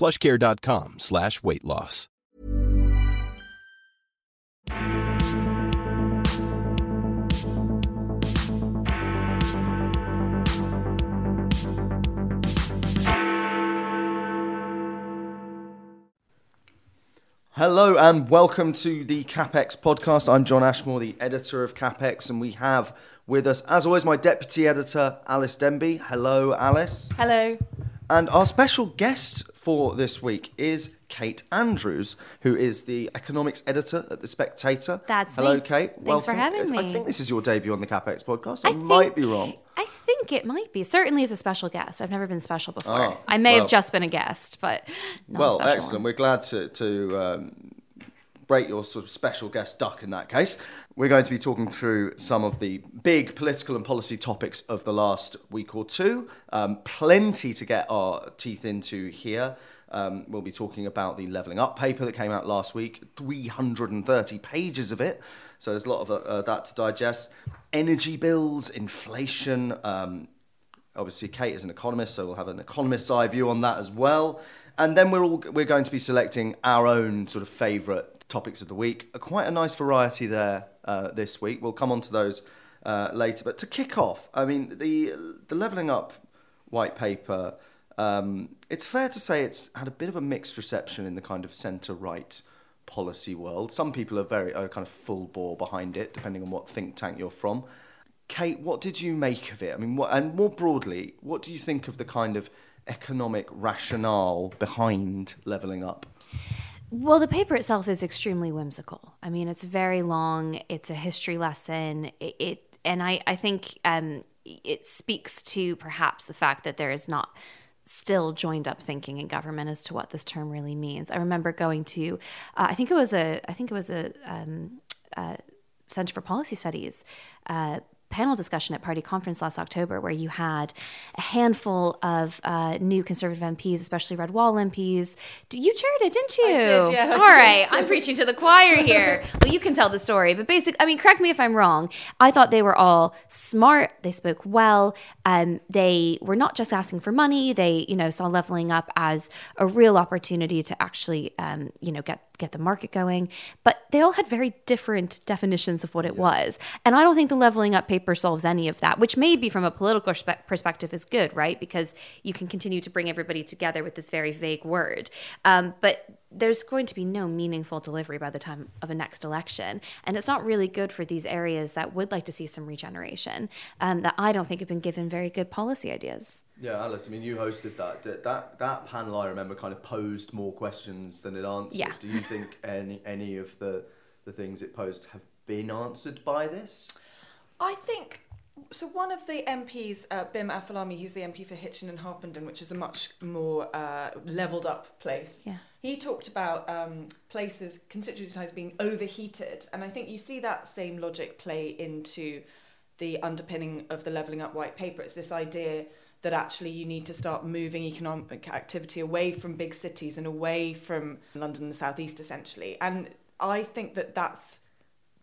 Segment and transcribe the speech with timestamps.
[0.00, 2.08] plushcare.com slash weight loss.
[17.50, 20.32] Hello and welcome to the CapX podcast.
[20.32, 22.96] I'm John Ashmore, the editor of CapX, and we have
[23.26, 25.98] with us, as always, my deputy editor, Alys Denby.
[25.98, 27.12] Hello, Alys.
[27.18, 27.58] Hello.
[28.08, 34.06] And our special guest for this week is Kate Andrews, who is the economics editor
[34.10, 35.02] at The Spectator.
[35.06, 35.60] That's Hello, me.
[35.60, 35.92] Kate.
[36.02, 36.78] Thanks for having me.
[36.78, 38.64] I think this is your debut on the CapX podcast.
[38.64, 39.52] I, I might be wrong.
[39.76, 40.82] I think it might be.
[40.82, 42.00] Certainly as a special guest.
[42.00, 43.00] I've never been special before.
[43.00, 43.60] Oh, I may well.
[43.62, 44.88] have just been a guest, but
[45.28, 45.92] Well, excellent.
[45.96, 46.02] one.
[46.04, 47.52] We're glad to, to um,
[48.58, 50.58] your sort of special guest duck in that case.
[50.96, 54.84] We're going to be talking through some of the big political and policy topics of
[54.84, 56.28] the last week or two.
[56.52, 59.56] Um, plenty to get our teeth into here.
[59.92, 64.38] Um, we'll be talking about the Levelling Up paper that came out last week, 330
[64.38, 65.20] pages of it.
[65.58, 67.30] So there's a lot of uh, uh, that to digest.
[67.72, 70.28] Energy bills, inflation, um,
[70.96, 73.90] obviously Kate is an economist, so we'll have an economist's eye view on that as
[73.90, 74.40] well.
[74.78, 78.62] And then we're all we're going to be selecting our own sort of favourite topics
[78.62, 79.12] of the week.
[79.12, 81.62] Quite a nice variety there uh, this week.
[81.62, 82.42] We'll come on to those
[82.84, 83.44] uh, later.
[83.44, 85.12] But to kick off, I mean the
[85.48, 86.12] the levelling up
[86.70, 87.54] white paper.
[87.98, 91.20] Um, it's fair to say it's had a bit of a mixed reception in the
[91.20, 92.40] kind of centre right
[92.86, 93.72] policy world.
[93.72, 96.96] Some people are very are kind of full bore behind it, depending on what think
[96.96, 97.64] tank you're from.
[98.28, 99.74] Kate, what did you make of it?
[99.74, 102.48] I mean, what, and more broadly, what do you think of the kind of
[102.86, 106.06] economic rationale behind levelling up?
[106.90, 109.14] Well, the paper itself is extremely whimsical.
[109.22, 110.60] I mean, it's very long.
[110.68, 112.06] It's a history lesson.
[112.18, 116.90] It, it and I, I think um, it speaks to perhaps the fact that there
[116.90, 117.36] is not
[117.84, 121.10] still joined up thinking in government as to what this term really means.
[121.10, 122.18] I remember going to,
[122.56, 124.80] uh, I think it was a, I think it was a, um,
[125.16, 125.36] uh,
[125.86, 127.04] Center for Policy Studies.
[127.46, 130.74] Uh, panel discussion at party conference last October where you had
[131.14, 135.16] a handful of uh, new conservative MPs, especially Red Wall MPs.
[135.52, 136.46] You chaired it, didn't you?
[136.46, 137.68] I did, yeah, I All right.
[137.70, 139.22] I'm preaching to the choir here.
[139.42, 140.74] well, you can tell the story, but basic.
[140.80, 141.88] I mean, correct me if I'm wrong.
[142.18, 143.92] I thought they were all smart.
[144.02, 144.96] They spoke well.
[145.24, 147.52] Um, they were not just asking for money.
[147.52, 152.02] They, you know, saw leveling up as a real opportunity to actually, um, you know,
[152.02, 153.28] get get the market going.
[153.62, 156.58] But they all had very different definitions of what it was.
[156.84, 159.64] And I don't think the leveling up paper solves any of that, which maybe from
[159.64, 161.58] a political perspe- perspective is good, right?
[161.58, 165.10] Because you can continue to bring everybody together with this very vague word.
[165.44, 169.24] Um, but there's going to be no meaningful delivery by the time of a next
[169.24, 169.80] election.
[170.04, 173.48] And it's not really good for these areas that would like to see some regeneration,
[173.80, 176.44] um, that I don't think have been given very good policy ideas.
[176.60, 177.08] Yeah, Alys.
[177.08, 178.02] I mean, you hosted that.
[178.02, 179.16] That that, that panel.
[179.16, 181.78] I remember kind of posed more questions than it answered.
[181.78, 181.92] Yeah.
[181.98, 183.84] Do you think any any of the
[184.24, 186.92] the things it posed have been answered by this?
[187.58, 188.20] I think
[188.72, 188.86] so.
[188.86, 192.62] One of the MPs, uh, Bim Afolami, who's the MP for Hitchin and Harpenden, which
[192.62, 195.40] is a much more uh, levelled up place.
[195.44, 195.56] Yeah.
[195.80, 200.68] He talked about um, places, constituency size being overheated, and I think you see that
[200.68, 202.42] same logic play into
[202.98, 205.00] the underpinning of the levelling up white paper.
[205.00, 205.86] It's this idea
[206.22, 210.74] that actually you need to start moving economic activity away from big cities and away
[210.74, 212.76] from London and the southeast, essentially.
[212.82, 213.08] And
[213.40, 214.58] I think that that's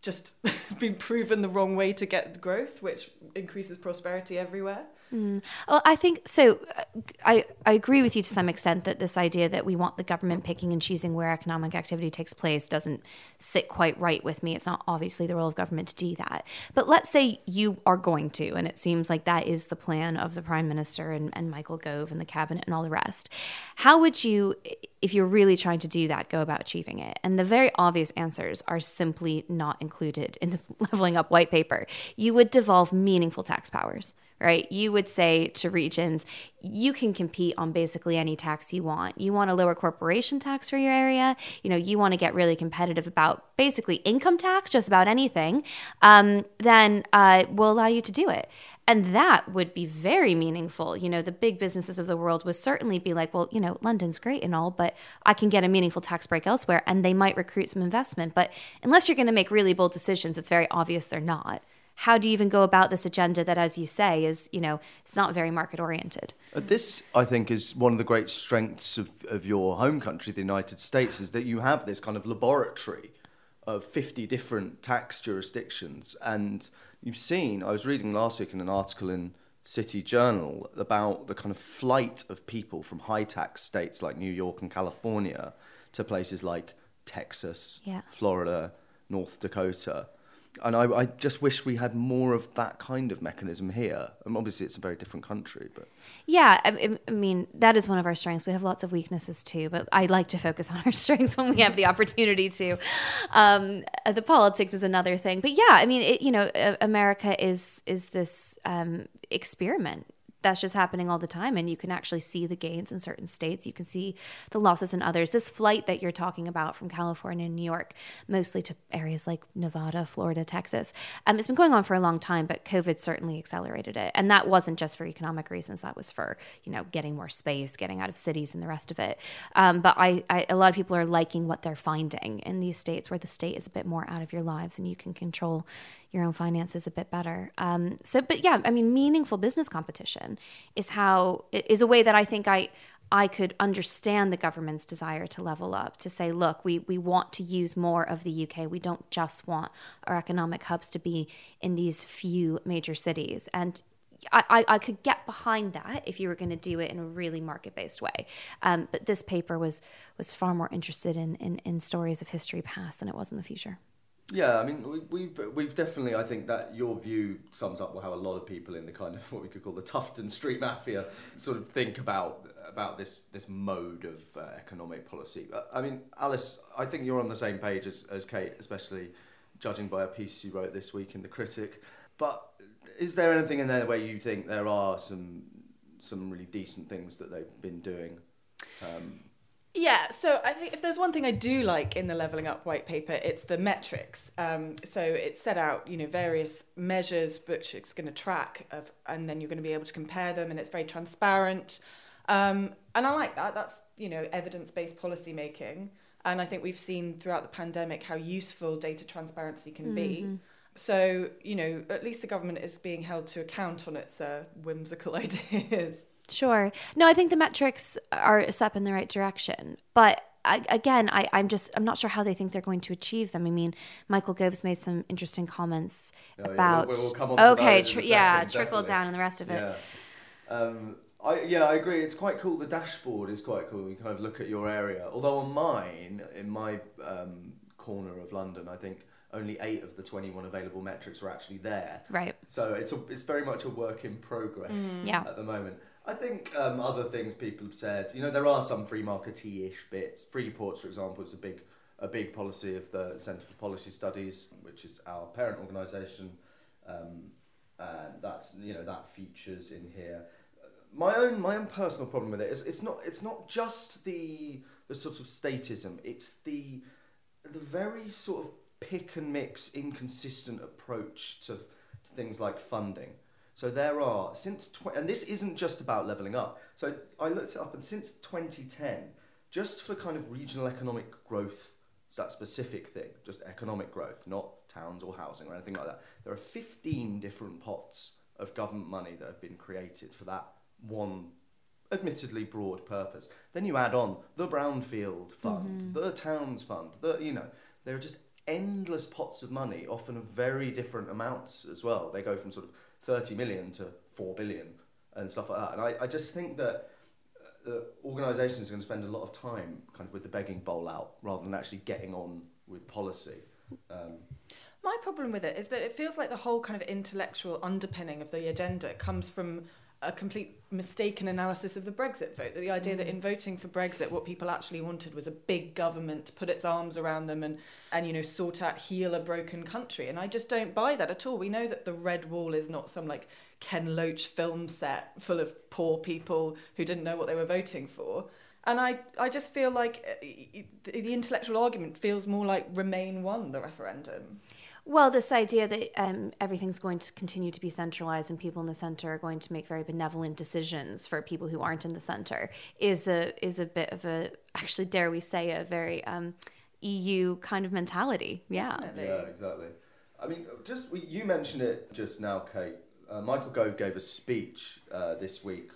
[0.02, 0.34] just
[0.80, 4.86] been proven the wrong way to get growth, which increases prosperity everywhere.
[5.10, 6.58] Well, I think so.
[6.76, 6.84] uh,
[7.24, 10.02] I, I agree with you to some extent that this idea that we want the
[10.02, 13.02] government picking and choosing where economic activity takes place doesn't
[13.38, 14.54] sit quite right with me.
[14.54, 16.46] It's not obviously the role of government to do that.
[16.74, 20.16] But let's say you are going to, and it seems like that is the plan
[20.16, 23.30] of the prime minister and, and Michael Gove and the cabinet and all the rest.
[23.76, 24.54] How would you,
[25.00, 27.18] if you're really trying to do that, go about achieving it?
[27.22, 31.86] And the very obvious answers are simply not included in this leveling up white paper.
[32.16, 34.70] You would devolve meaningful tax powers right?
[34.70, 36.24] You would say to regions,
[36.60, 39.20] you can compete on basically any tax you want.
[39.20, 41.36] You want a lower corporation tax for your area.
[41.62, 45.64] You know, you want to get really competitive about basically income tax, just about anything.
[46.02, 48.48] Um, then uh, we'll allow you to do it.
[48.86, 50.96] And that would be very meaningful.
[50.96, 53.76] You know, the big businesses of the world would certainly be like, well, you know,
[53.82, 54.96] London's great and all, but
[55.26, 56.82] I can get a meaningful tax break elsewhere.
[56.86, 58.34] And they might recruit some investment.
[58.34, 58.50] But
[58.82, 61.62] unless you're going to make really bold decisions, it's very obvious they're not
[62.02, 64.78] how do you even go about this agenda that as you say is you know
[65.02, 68.98] it's not very market oriented Uh, This, I think, is one of the great strengths
[68.98, 72.24] of, of your home country, the United States, is that you have this kind of
[72.24, 73.10] laboratory
[73.66, 76.16] of 50 different tax jurisdictions.
[76.22, 76.68] And
[77.02, 79.34] you've seen, I was reading last week in an article in
[79.64, 84.32] City Journal about the kind of flight of people from high tax states like New
[84.32, 85.52] York and California
[85.92, 86.72] to places like
[87.04, 88.02] Texas, Yeah.
[88.10, 88.72] Florida,
[89.10, 90.06] North Dakota.
[90.64, 94.10] And I, I just wish we had more of that kind of mechanism here.
[94.24, 95.88] And obviously, it's a very different country, but.
[96.26, 99.42] yeah I, I- mean that is one of our strengths we have lots of weaknesses
[99.44, 102.76] too but i like to focus on our strengths when we have the opportunity to
[103.32, 106.50] um, uh, the politics is another thing but yeah i mean it, you know
[106.80, 110.06] america is is this um, experiment
[110.42, 113.26] that's just happening all the time and you can actually see the gains in certain
[113.26, 113.66] states.
[113.66, 114.14] You can see
[114.50, 115.30] the losses in others.
[115.30, 117.94] This flight that you're talking about from california and new york
[118.26, 120.92] mostly to areas like nevada florida texas
[121.26, 124.12] um, it's been going on for a long time but covid certainly accelerated it.
[124.14, 125.80] And that wasn't just for economic reasons.
[125.80, 128.90] That was for you know getting more space getting out of cities and the rest
[128.90, 129.18] of it.
[129.54, 132.76] Um, but I, I a lot of people are liking what they're finding in these
[132.76, 135.14] states where the state is a bit more out of your lives and you can
[135.14, 135.66] control
[136.12, 137.52] your own finances a bit better.
[137.58, 140.38] Um, so, but yeah, I mean, meaningful business competition
[140.74, 142.70] is how is a way that I think I
[143.10, 147.32] I could understand the government's desire to level up to say, look, we we want
[147.34, 148.70] to use more of the UK.
[148.70, 149.70] We don't just want
[150.04, 151.28] our economic hubs to be
[151.60, 153.80] in these few major cities and.
[154.32, 157.04] I, I, could get behind that if you were going to do it in a
[157.04, 158.26] really market based way.
[158.62, 159.80] Um, but this paper was
[160.18, 163.36] was far more interested in, in, in stories of history past than it was in
[163.36, 163.78] the future.
[164.30, 166.14] Yeah, I mean, we, we've we've definitely.
[166.14, 169.14] I think that your view sums up how a lot of people in the kind
[169.14, 173.22] of what we could call the Tufton Street Mafia sort of think about about this
[173.32, 175.46] this mode of uh, economic policy.
[175.50, 179.08] Uh, I mean, Alys, I think you're on the same page as, as Kate, especially
[179.60, 181.82] judging by a piece you wrote this week in the Critic.
[182.18, 182.42] But
[182.98, 185.44] is there anything in there where you think there are some
[186.00, 188.18] some really decent things that they've been doing?
[188.82, 189.20] Um,
[189.74, 192.64] Yeah, so I think if there's one thing I do like in the Leveling Up
[192.64, 194.30] white paper, it's the metrics.
[194.38, 198.90] Um, so it set out, you know, various measures which it's going to track, of,
[199.06, 201.80] and then you're going to be able to compare them, and it's very transparent.
[202.28, 203.54] Um, and I like that.
[203.54, 205.90] That's you know evidence-based policy making,
[206.24, 210.38] and I think we've seen throughout the pandemic how useful data transparency can be.
[210.74, 214.44] So you know, at least the government is being held to account on its uh,
[214.62, 215.96] whimsical ideas.
[216.30, 216.70] Sure.
[216.96, 219.76] No, I think the metrics are a step in the right direction.
[219.94, 222.92] But I, again, I, I'm just I'm not sure how they think they're going to
[222.92, 223.46] achieve them.
[223.46, 223.74] I mean,
[224.08, 227.80] Michael Gove's made some interesting comments Oh, yeah, about we'll- we'll come on to okay,
[227.80, 229.54] a yeah, trickle down and the rest of it.
[229.60, 229.74] Yeah.
[230.54, 232.02] Um, I, yeah, I agree.
[232.02, 232.56] It's quite cool.
[232.56, 233.88] The dashboard is quite cool.
[233.90, 235.08] You kind of look at your area.
[235.12, 239.00] Although on mine, in my um, corner of London, I think
[239.32, 242.02] only eight of the 21 available metrics are actually there.
[242.10, 242.34] Right.
[242.46, 245.20] So it's a, it's very much a work in progress Yeah.
[245.26, 245.76] at the moment.
[246.06, 248.10] I think um, other things people have said.
[248.14, 250.24] You know, there are some free marketee-ish bits.
[250.24, 251.60] Free ports, for example, is a big
[252.00, 256.30] a big policy of the Centre for Policy Studies, which is our parent organisation.
[256.86, 257.32] Um,
[257.78, 260.24] and that's you know that features in here.
[260.94, 264.62] My own my own personal problem with it is it's not it's not just the
[264.88, 265.98] the sort of statism.
[266.04, 266.80] It's the
[267.52, 273.10] the very sort of pick and mix, inconsistent approach to, to things like funding.
[273.54, 276.60] So there are since tw- and this isn't just about leveling up.
[276.76, 279.10] So I looked it up, and since 2010,
[279.50, 281.72] just for kind of regional economic growth,
[282.06, 286.02] it's that specific thing, just economic growth, not towns or housing or anything like that.
[286.24, 290.46] There are 15 different pots of government money that have been created for that
[290.86, 291.28] one
[291.90, 293.28] admittedly broad purpose.
[293.52, 295.92] Then you add on the brownfield fund, mm-hmm.
[295.92, 297.46] the towns fund, the you know,
[297.84, 302.10] there are just endless pots of money, often of very different amounts as well.
[302.12, 304.68] They go from sort of 30 million to 4 billion
[305.14, 305.72] and stuff like that.
[305.72, 306.90] And I, I just think that
[307.36, 310.28] uh, the organisations are going to spend a lot of time kind of with the
[310.28, 313.38] begging bowl out rather than actually getting on with policy.
[313.90, 314.14] Um,
[314.82, 318.22] My problem with it is that it feels like the whole kind of intellectual underpinning
[318.22, 319.64] of the agenda comes from
[320.00, 322.54] a complete mistaken analysis of the Brexit vote.
[322.54, 325.74] That the idea that in voting for Brexit, what people actually wanted was a big
[325.74, 327.58] government to put its arms around them and,
[327.90, 330.08] and you know sort out heal a broken country.
[330.08, 331.36] And I just don't buy that at all.
[331.38, 333.28] We know that the Red Wall is not some like
[333.60, 337.86] Ken Loach film set full of poor people who didn't know what they were voting
[337.86, 338.26] for.
[338.64, 343.50] And I, I just feel like uh, the intellectual argument feels more like Remain won
[343.50, 344.40] the referendum.
[344.88, 348.66] Well, this idea that um, everything's going to continue to be centralized and people in
[348.66, 352.00] the center are going to make very benevolent decisions for people who aren't in the
[352.00, 352.48] center
[352.80, 356.32] is a is a bit of a actually dare we say a very um,
[356.80, 358.42] EU kind of mentality.
[358.48, 358.78] Yeah.
[358.96, 359.66] Yeah, exactly.
[360.18, 362.76] I mean, just you mentioned it just now, Kate.
[363.10, 365.70] Uh, Michael Gove gave a speech uh, this week,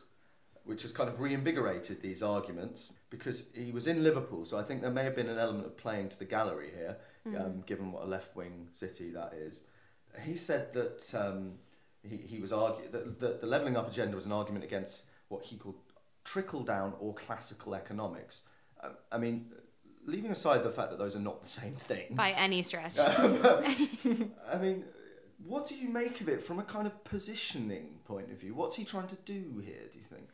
[0.64, 4.46] which has kind of reinvigorated these arguments because he was in Liverpool.
[4.46, 6.96] So I think there may have been an element of playing to the gallery here,
[7.26, 9.60] um, given what a left-wing city that is.
[10.22, 11.54] He said that um,
[12.02, 15.44] he, he was arguing that, that the levelling up agenda was an argument against what
[15.44, 15.76] he called
[16.24, 18.42] trickle down or classical economics.
[18.82, 19.46] Um, I mean,
[20.06, 22.14] leaving aside the fact that those are not the same thing.
[22.14, 22.98] By any stretch.
[22.98, 24.84] I mean,
[25.44, 28.54] what do you make of it from a kind of positioning point of view?
[28.54, 30.28] What's he trying to do here, do you think?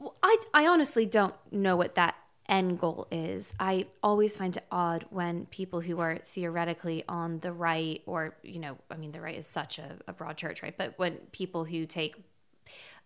[0.00, 2.16] Well, I, I honestly don't know what that
[2.48, 3.54] end goal is.
[3.58, 8.58] I always find it odd when people who are theoretically on the right, or, you
[8.58, 10.76] know, I mean, the right is such a, a broad church, right?
[10.76, 12.16] But when people who take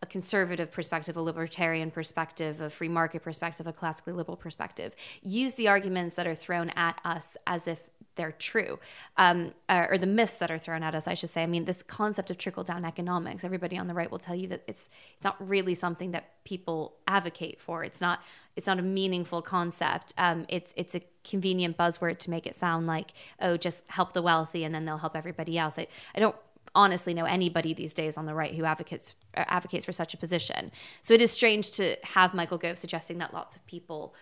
[0.01, 5.55] a conservative perspective, a libertarian perspective, a free market perspective, a classically liberal perspective, use
[5.55, 7.81] the arguments that are thrown at us as if
[8.19, 8.79] they're true,
[9.17, 11.43] um, or, or the myths that are thrown at us, I should say.
[11.43, 13.45] I mean, this concept of trickle down economics.
[13.45, 16.97] Everybody on the right will tell you that it's it's not really something that people
[17.07, 17.83] advocate for.
[17.83, 18.21] It's not
[18.57, 20.13] it's not a meaningful concept.
[20.19, 24.23] Um, it's it's a convenient buzzword to make it sound like oh, just help the
[24.23, 25.79] wealthy and then they'll help everybody else.
[25.79, 26.37] I, I don't
[26.75, 30.17] honestly know anybody these days on the right who advocates uh, advocates for such a
[30.17, 30.71] position.
[31.03, 34.15] So it is strange to have Michael Gove suggesting that lots of people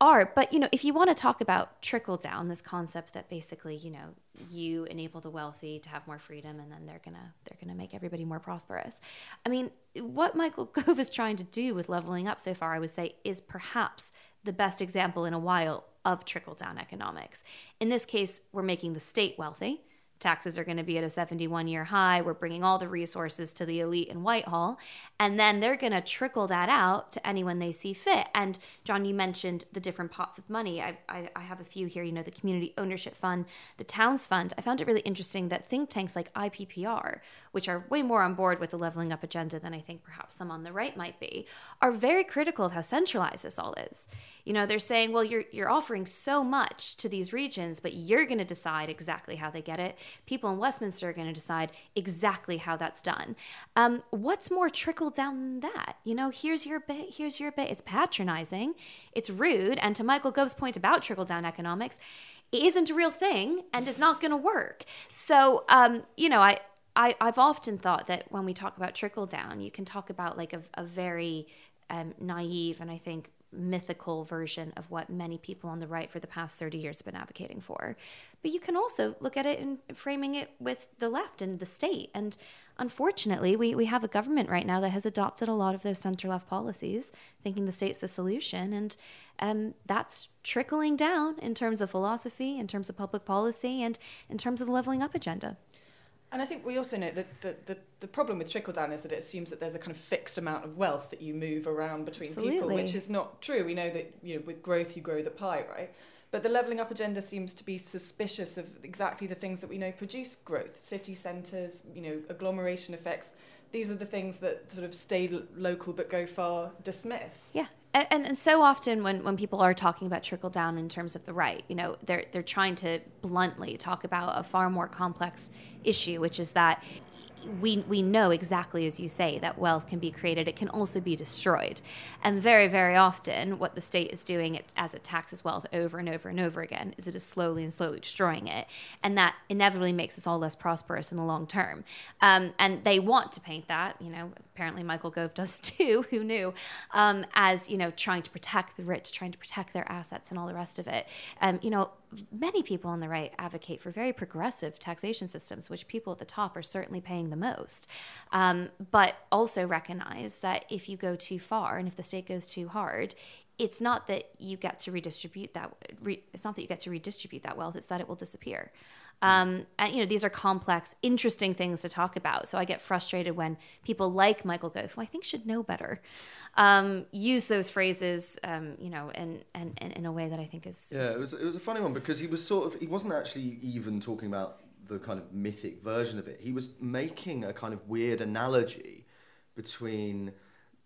[0.00, 0.32] are.
[0.34, 3.76] But you know, if you want to talk about trickle down, this concept that basically
[3.76, 4.14] you know
[4.50, 7.94] you enable the wealthy to have more freedom, and then they're gonna they're gonna make
[7.94, 9.00] everybody more prosperous.
[9.44, 12.78] I mean, what Michael Gove is trying to do with leveling up so far, I
[12.78, 14.12] would say, is perhaps
[14.44, 17.44] the best example in a while of trickle down economics.
[17.78, 19.82] In this case, we're making the state wealthy.
[20.20, 22.20] Taxes are going to be at a 71 year high.
[22.20, 24.78] We're bringing all the resources to the elite in Whitehall.
[25.18, 28.28] And then they're going to trickle that out to anyone they see fit.
[28.34, 30.82] And John, you mentioned the different pots of money.
[30.82, 33.46] I, I, I have a few here, you know, the Community Ownership Fund,
[33.78, 34.52] the Towns Fund.
[34.58, 37.20] I found it really interesting that think tanks like IPPR,
[37.52, 40.36] which are way more on board with the leveling up agenda than I think perhaps
[40.36, 41.46] some on the right might be,
[41.80, 44.06] are very critical of how centralized this all is.
[44.44, 48.26] You know, they're saying, well, you're, you're offering so much to these regions, but you're
[48.26, 51.72] going to decide exactly how they get it people in Westminster are going to decide
[51.94, 53.36] exactly how that's done.
[53.76, 55.96] Um, what's more trickle down than that?
[56.04, 57.70] You know, here's your bit, here's your bit.
[57.70, 58.74] It's patronizing,
[59.12, 61.98] it's rude, and to Michael Gove's point about trickle down economics,
[62.52, 64.84] it isn't a real thing and is not going to work.
[65.10, 66.60] So, um, you know, I.
[66.96, 70.36] I, I've often thought that when we talk about trickle down, you can talk about
[70.36, 71.46] like a, a very
[71.88, 76.20] um, naive and I think mythical version of what many people on the right for
[76.20, 77.96] the past 30 years have been advocating for.
[78.42, 81.66] But you can also look at it and framing it with the left and the
[81.66, 82.10] state.
[82.14, 82.36] And
[82.78, 85.98] unfortunately, we, we have a government right now that has adopted a lot of those
[85.98, 88.72] center left policies, thinking the state's the solution.
[88.72, 88.96] And
[89.40, 94.38] um, that's trickling down in terms of philosophy, in terms of public policy, and in
[94.38, 95.56] terms of the leveling up agenda.
[96.32, 99.02] And I think we also know that the, the, the problem with trickle down is
[99.02, 101.66] that it assumes that there's a kind of fixed amount of wealth that you move
[101.66, 103.64] around between people, which is not true.
[103.64, 105.90] We know that you know with growth you grow the pie, right?
[106.30, 109.78] But the levelling up agenda seems to be suspicious of exactly the things that we
[109.78, 110.78] know produce growth.
[110.86, 113.30] City centres, you know, agglomeration effects.
[113.72, 117.34] These are the things that sort of stay l- local but go far dismiss.
[117.52, 117.66] Yeah.
[117.92, 121.26] And, and, so often when, when people are talking about trickle down in terms of
[121.26, 125.50] the right, you know, they're, they're trying to bluntly talk about a far more complex
[125.82, 126.84] issue, which is that
[127.60, 130.48] we, we know exactly, as you say, that wealth can be created.
[130.48, 131.80] It can also be destroyed.
[132.22, 136.08] And very, very often, what the state is doing as it taxes wealth over and
[136.08, 138.66] over and over again is it is slowly and slowly destroying it.
[139.02, 141.84] And that inevitably makes us all less prosperous in the long term.
[142.20, 146.24] Um, and they want to paint that, you know, apparently Michael Gove does too, who
[146.24, 146.54] knew,
[146.92, 150.38] um, as, you know, trying to protect the rich, trying to protect their assets and
[150.38, 151.06] all the rest of it.
[151.40, 151.90] Um, you know,
[152.32, 156.24] many people on the right advocate for very progressive taxation systems, which people at the
[156.24, 157.88] top are certainly paying the most.
[158.32, 162.46] Um, but also recognize that if you go too far and if the state goes
[162.46, 163.14] too hard,
[163.58, 165.70] it's not that you get to redistribute that.
[166.02, 167.76] Re, it's not that you get to redistribute that wealth.
[167.76, 168.72] It's that it will disappear.
[169.22, 172.48] Um, and you know these are complex, interesting things to talk about.
[172.48, 176.00] So I get frustrated when people like Michael Gove, who I think should know better,
[176.56, 180.66] um, use those phrases, um, you know, and and in a way that I think
[180.66, 181.12] is, yeah.
[181.12, 183.58] It was it was a funny one because he was sort of he wasn't actually
[183.62, 186.40] even talking about the kind of mythic version of it.
[186.40, 189.06] He was making a kind of weird analogy
[189.54, 190.32] between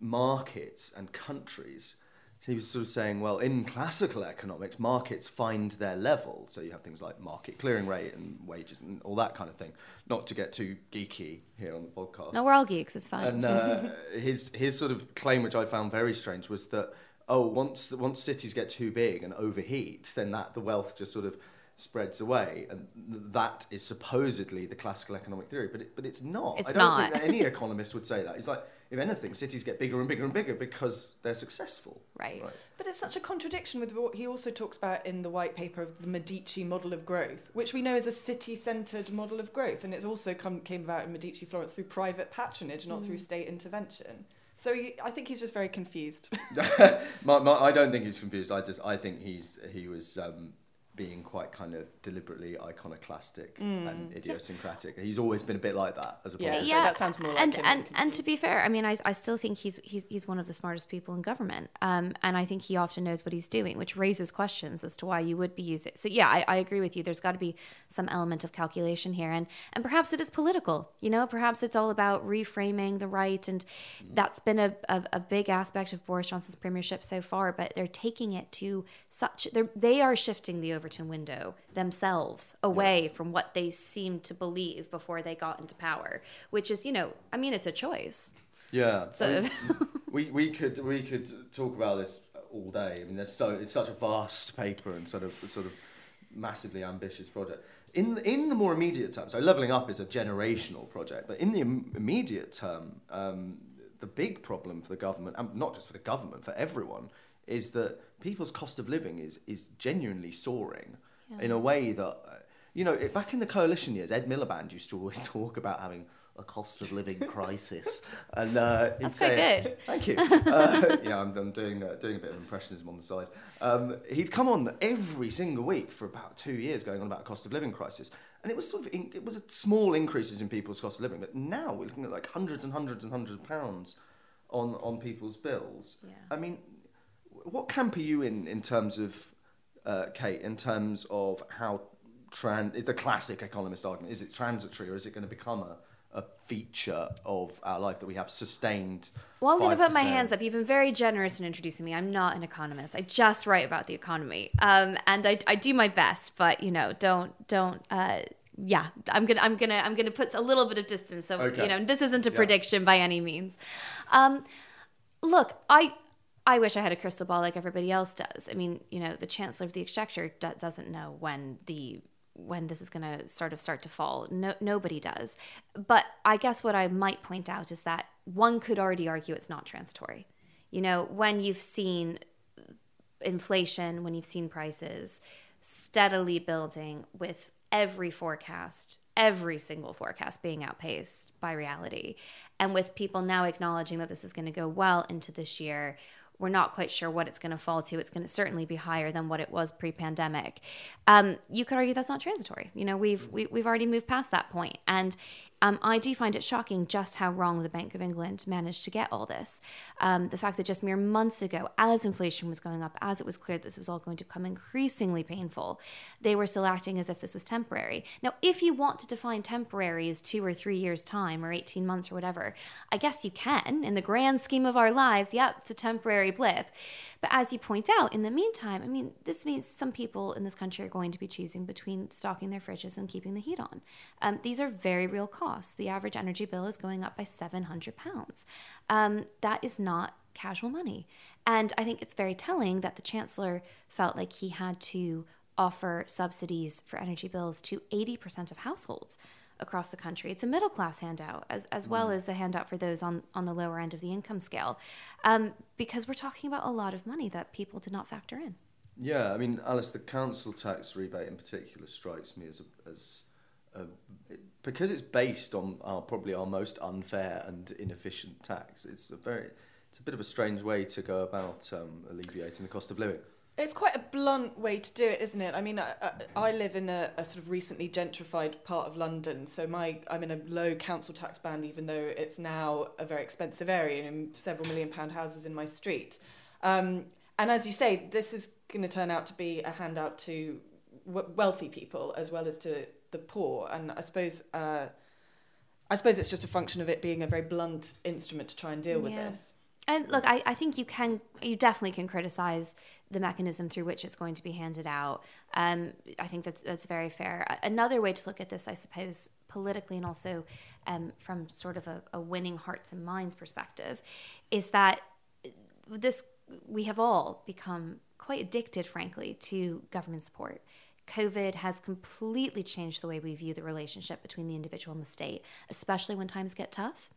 [0.00, 1.96] markets and countries
[2.44, 6.44] so he was sort of saying, well, in classical economics, markets find their level.
[6.50, 9.56] So you have things like market clearing rate and wages and all that kind of
[9.56, 9.72] thing.
[10.10, 12.34] Not to get too geeky here on the podcast.
[12.34, 12.96] No, we're all geeks.
[12.96, 13.26] It's fine.
[13.28, 16.92] And uh, his his sort of claim, which I found very strange, was that
[17.30, 21.24] oh, once once cities get too big and overheat, then that the wealth just sort
[21.24, 21.38] of
[21.76, 22.86] spreads away, and
[23.32, 26.58] that is supposedly the classical economic theory, but it, but it's not.
[26.58, 27.00] It's I don't not.
[27.00, 28.36] think that any economist would say that.
[28.36, 28.62] He's like,
[28.94, 32.00] if anything, cities get bigger and bigger and bigger because they're successful.
[32.18, 32.42] Right.
[32.42, 32.52] right.
[32.78, 35.82] But it's such a contradiction with what he also talks about in the white paper
[35.82, 39.84] of the Medici model of growth, which we know is a city-centered model of growth,
[39.84, 43.06] and it's also come came about in Medici Florence through private patronage, not mm.
[43.06, 44.24] through state intervention.
[44.56, 46.30] So he, I think he's just very confused.
[47.24, 48.50] my, my, I don't think he's confused.
[48.50, 50.54] I just I think he's he was um,
[50.96, 53.88] being quite kind of deliberately iconoclastic mm.
[53.88, 54.96] and idiosyncratic.
[54.98, 57.42] He's always been a bit like that as a yeah, yeah, that sounds more like
[57.42, 60.28] and and and to be fair, I mean, I, I still think he's he's he's
[60.28, 63.32] one of the smartest people in government, um, and I think he often knows what
[63.32, 65.92] he's doing, which raises questions as to why you would be using.
[65.96, 67.02] So yeah, I, I agree with you.
[67.02, 67.56] There's got to be
[67.88, 70.92] some element of calculation here, and and perhaps it is political.
[71.00, 73.64] You know, perhaps it's all about reframing the right, and
[74.12, 77.50] that's been a, a, a big aspect of Boris Johnson's premiership so far.
[77.52, 83.04] But they're taking it to such they they are shifting the Overton window themselves away
[83.04, 83.12] yeah.
[83.12, 87.14] from what they seemed to believe before they got into power, which is, you know,
[87.32, 88.34] I mean, it's a choice.
[88.70, 89.10] Yeah.
[89.10, 89.46] So
[90.10, 92.20] we, we could we could talk about this
[92.52, 92.98] all day.
[93.00, 95.72] I mean, there's so it's such a vast paper and sort of sort of
[96.34, 97.64] massively ambitious project.
[97.94, 101.52] In in the more immediate term, so leveling up is a generational project, but in
[101.52, 103.56] the Im- immediate term, um,
[104.00, 107.08] the big problem for the government, and not just for the government, for everyone,
[107.46, 110.96] is that people's cost of living is is genuinely soaring
[111.30, 111.44] yeah.
[111.44, 112.38] in a way that uh,
[112.72, 115.78] you know it, back in the coalition years ed miliband used to always talk about
[115.78, 118.02] having a cost of living crisis.
[118.32, 119.76] And uh, that's quite good.
[119.86, 120.16] Thank you.
[120.54, 123.28] Uh, yeah I'm, I'm doing uh, doing a bit of impressionism on the side.
[123.60, 127.24] Um, he'd come on every single week for about two years going on about a
[127.24, 128.10] cost of living crisis.
[128.42, 131.20] And it was sort of in, it was small increases in people's cost of living
[131.20, 133.96] but now we're looking at like hundreds and hundreds and hundreds of pounds
[134.50, 135.98] on on people's bills.
[136.02, 136.14] Yeah.
[136.30, 136.58] I mean
[137.44, 139.26] what camp are you in in terms of
[139.86, 140.40] uh, Kate?
[140.40, 141.82] In terms of how
[142.30, 145.76] tran- the classic economist argument is it transitory or is it going to become a
[146.14, 149.10] a feature of our life that we have sustained.
[149.40, 150.40] Well, I'm going to put my hands up.
[150.40, 151.92] You've been very generous in introducing me.
[151.92, 152.94] I'm not an economist.
[152.94, 156.32] I just write about the economy, um, and I, I, do my best.
[156.36, 157.82] But you know, don't don't.
[157.90, 158.20] Uh,
[158.56, 161.26] yeah, I'm gonna I'm gonna I'm gonna put a little bit of distance.
[161.26, 161.62] So okay.
[161.62, 162.36] you know, this isn't a yeah.
[162.36, 163.58] prediction by any means.
[164.12, 164.44] Um,
[165.20, 165.92] look, I
[166.46, 168.48] I wish I had a crystal ball like everybody else does.
[168.50, 170.28] I mean, you know, the Chancellor of the Exchequer
[170.58, 172.00] doesn't know when the
[172.36, 174.26] when this is going to sort of start to fall.
[174.30, 175.36] No, nobody does.
[175.86, 179.48] But I guess what I might point out is that one could already argue it's
[179.48, 180.26] not transitory.
[180.72, 182.18] You know, when you've seen
[183.20, 185.20] inflation, when you've seen prices
[185.60, 192.16] steadily building with every forecast, every single forecast being outpaced by reality,
[192.58, 195.96] and with people now acknowledging that this is going to go well into this year
[196.38, 197.98] we're not quite sure what it's going to fall to.
[197.98, 200.60] It's going to certainly be higher than what it was pre-pandemic.
[201.06, 202.70] Um, you could argue that's not transitory.
[202.74, 205.16] You know, we've we, have we have already moved past that point, and
[205.64, 208.90] um, I do find it shocking just how wrong the Bank of England managed to
[208.90, 209.62] get all this.
[209.98, 213.24] Um, the fact that just mere months ago, as inflation was going up, as it
[213.24, 215.80] was clear this was all going to become increasingly painful,
[216.20, 218.04] they were still acting as if this was temporary.
[218.22, 221.86] Now, if you want to define temporary as two or three years' time or 18
[221.86, 222.54] months or whatever,
[222.92, 223.84] I guess you can.
[223.84, 226.66] In the grand scheme of our lives, yep, it's a temporary blip.
[227.22, 230.44] But as you point out, in the meantime, I mean, this means some people in
[230.44, 233.58] this country are going to be choosing between stocking their fridges and keeping the heat
[233.58, 233.80] on.
[234.20, 235.53] Um, these are very real costs.
[235.76, 238.46] The average energy bill is going up by 700 pounds.
[238.90, 241.06] Um, that is not casual money.
[241.46, 245.24] And I think it's very telling that the Chancellor felt like he had to
[245.56, 249.18] offer subsidies for energy bills to 80% of households
[249.60, 250.30] across the country.
[250.32, 252.16] It's a middle class handout as, as well mm.
[252.16, 254.78] as a handout for those on, on the lower end of the income scale,
[255.22, 258.56] um, because we're talking about a lot of money that people did not factor in.
[258.96, 263.22] Yeah, I mean, Alys, the council tax rebate in particular strikes me as a, as
[264.62, 268.84] because it's based on our probably our most unfair and inefficient tax.
[268.84, 269.50] It's a very
[269.90, 272.98] it's a bit of a strange way to go about um, alleviating the cost of
[272.98, 273.18] living.
[273.56, 275.54] It's quite a blunt way to do it, isn't it?
[275.54, 278.96] I mean, I, I, I live in a, a sort of recently gentrified part of
[278.96, 283.04] London, so my I'm in a low council tax band, even though it's now a
[283.04, 286.18] very expensive area and several million pound houses in my street.
[286.64, 287.04] Um,
[287.38, 290.58] and as you say, this is going to turn out to be a handout to
[291.06, 293.68] w- wealthy people as well as to the poor.
[293.72, 294.86] And I suppose uh,
[295.90, 298.72] I suppose it's just a function of it being a very blunt instrument to try
[298.72, 299.30] and deal with Yeah.
[299.30, 299.52] this.
[299.86, 302.74] And look, I, I think you can, you definitely can criticize
[303.10, 305.22] the mechanism through which it's going to be handed out.
[305.52, 307.46] Um, I think that's that's very fair.
[307.62, 310.46] Another way to look at this, I suppose, politically and also
[310.86, 314.00] um, from sort of a, a winning hearts and minds perspective,
[314.50, 315.00] is that
[315.86, 316.24] this
[316.66, 320.62] we have all become quite addicted, frankly, to government support.
[321.06, 325.10] COVID has completely changed the way we view the relationship between the individual and the
[325.10, 327.10] state, especially when times get tough.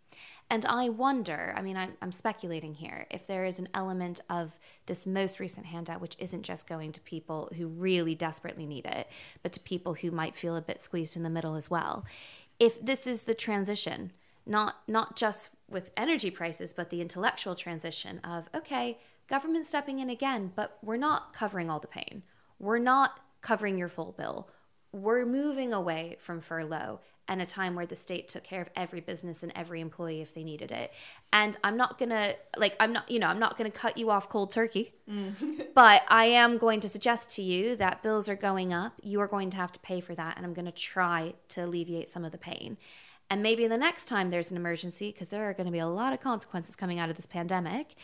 [0.49, 4.57] And I wonder, I mean, I'm, I'm speculating here, if there is an element of
[4.85, 9.07] this most recent handout, which isn't just going to people who really desperately need it,
[9.43, 12.05] but to people who might feel a bit squeezed in the middle as well.
[12.59, 14.11] If this is the transition,
[14.45, 18.97] not not just with energy prices, but the intellectual transition of okay,
[19.27, 22.23] government stepping in again, but we're not covering all the pain.
[22.59, 24.49] We're not covering your full bill.
[24.91, 29.01] We're moving away from furlough and a time where the state took care of every
[29.01, 30.91] business and every employee if they needed it.
[31.31, 34.29] And I'm not gonna like I'm not you know I'm not gonna cut you off
[34.29, 35.67] cold turkey, mm.
[35.75, 38.93] but I am going to suggest to you that bills are going up.
[39.01, 41.65] You are going to have to pay for that, and I'm going to try to
[41.65, 42.77] alleviate some of the pain.
[43.29, 45.87] And maybe the next time there's an emergency, because there are going to be a
[45.87, 47.95] lot of consequences coming out of this pandemic,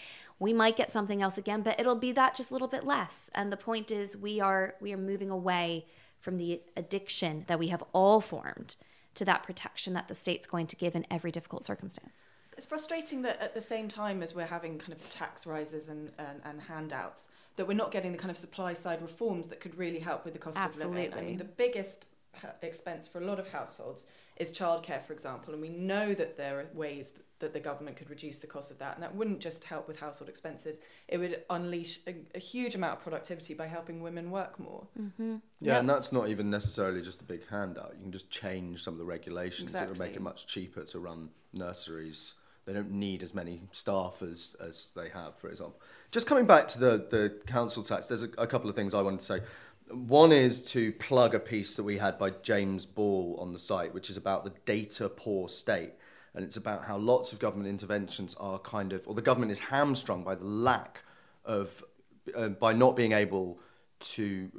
[0.43, 3.29] we might get something else again, but it'll be that just a little bit less.
[3.33, 5.85] And the point is, we are we are moving away
[6.19, 8.75] from the addiction that we have all formed
[9.15, 12.25] to that protection that the state's going to give in every difficult circumstance.
[12.55, 16.11] It's frustrating that at the same time as we're having kind of tax rises and,
[16.17, 19.75] and, and handouts, that we're not getting the kind of supply side reforms that could
[19.75, 21.13] really help with the cost of living.
[21.13, 22.07] I mean, the biggest
[22.61, 24.05] expense for a lot of households
[24.37, 27.95] is childcare, for example, and we know that there are ways that, that the government
[27.97, 31.17] could reduce the cost of that, and that wouldn't just help with household expenses; it
[31.17, 34.87] would unleash a, a huge amount of productivity by helping women work more.
[34.99, 35.35] Mm-hmm.
[35.59, 35.79] Yeah, Yeah.
[35.79, 37.93] and that's not even necessarily just a big handout.
[37.95, 40.99] You can just change some of the regulations that would make it much cheaper to
[40.99, 42.33] run nurseries.
[42.65, 45.81] They don't need as many staff as, as they have, for example.
[46.11, 49.01] Just coming back to the, the council tax, there's a, a couple of things I
[49.01, 49.39] wanted to say.
[49.93, 53.93] One is to plug a piece that we had by James Ball on the site,
[53.93, 55.93] which is about the data poor state.
[56.35, 59.59] And it's about how lots of government interventions are kind of, or the government is
[59.59, 61.03] hamstrung by the lack
[61.45, 61.83] of,
[62.35, 63.59] uh, by not being able
[63.99, 64.49] to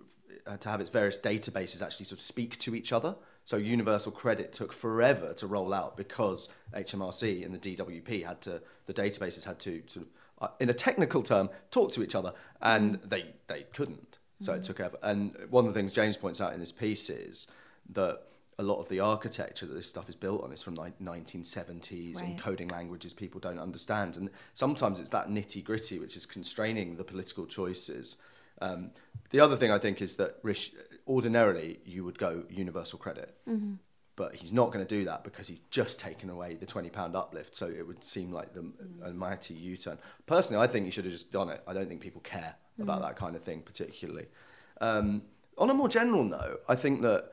[0.46, 3.16] uh, to have its various databases actually sort of speak to each other.
[3.44, 8.62] So universal credit took forever to roll out because HMRC and the DWP had to
[8.86, 12.32] the databases had to sort of uh, in a technical term talk to each other
[12.60, 14.13] and they they couldn't.
[14.40, 14.98] So it took ever.
[15.02, 17.46] And one of the things James points out in this piece is
[17.90, 18.22] that
[18.58, 22.20] a lot of the architecture that this stuff is built on is from like 1970s
[22.20, 22.38] and Right.
[22.38, 24.16] coding languages people don't understand.
[24.16, 28.16] And sometimes it's that nitty gritty which is constraining the political choices.
[28.60, 28.90] Um,
[29.30, 30.72] the other thing I think is that Rish,
[31.08, 33.36] ordinarily you would go universal credit,
[34.16, 37.16] but he's not going to do that because he's just taken away the twenty pound
[37.16, 37.54] uplift.
[37.54, 38.70] So it would seem like the,
[39.02, 39.98] a mighty U turn.
[40.26, 41.62] Personally, I think he should have just done it.
[41.66, 44.26] I don't think people care about that kind of thing particularly.
[44.80, 45.22] Um,
[45.56, 47.32] on a more general note, I think that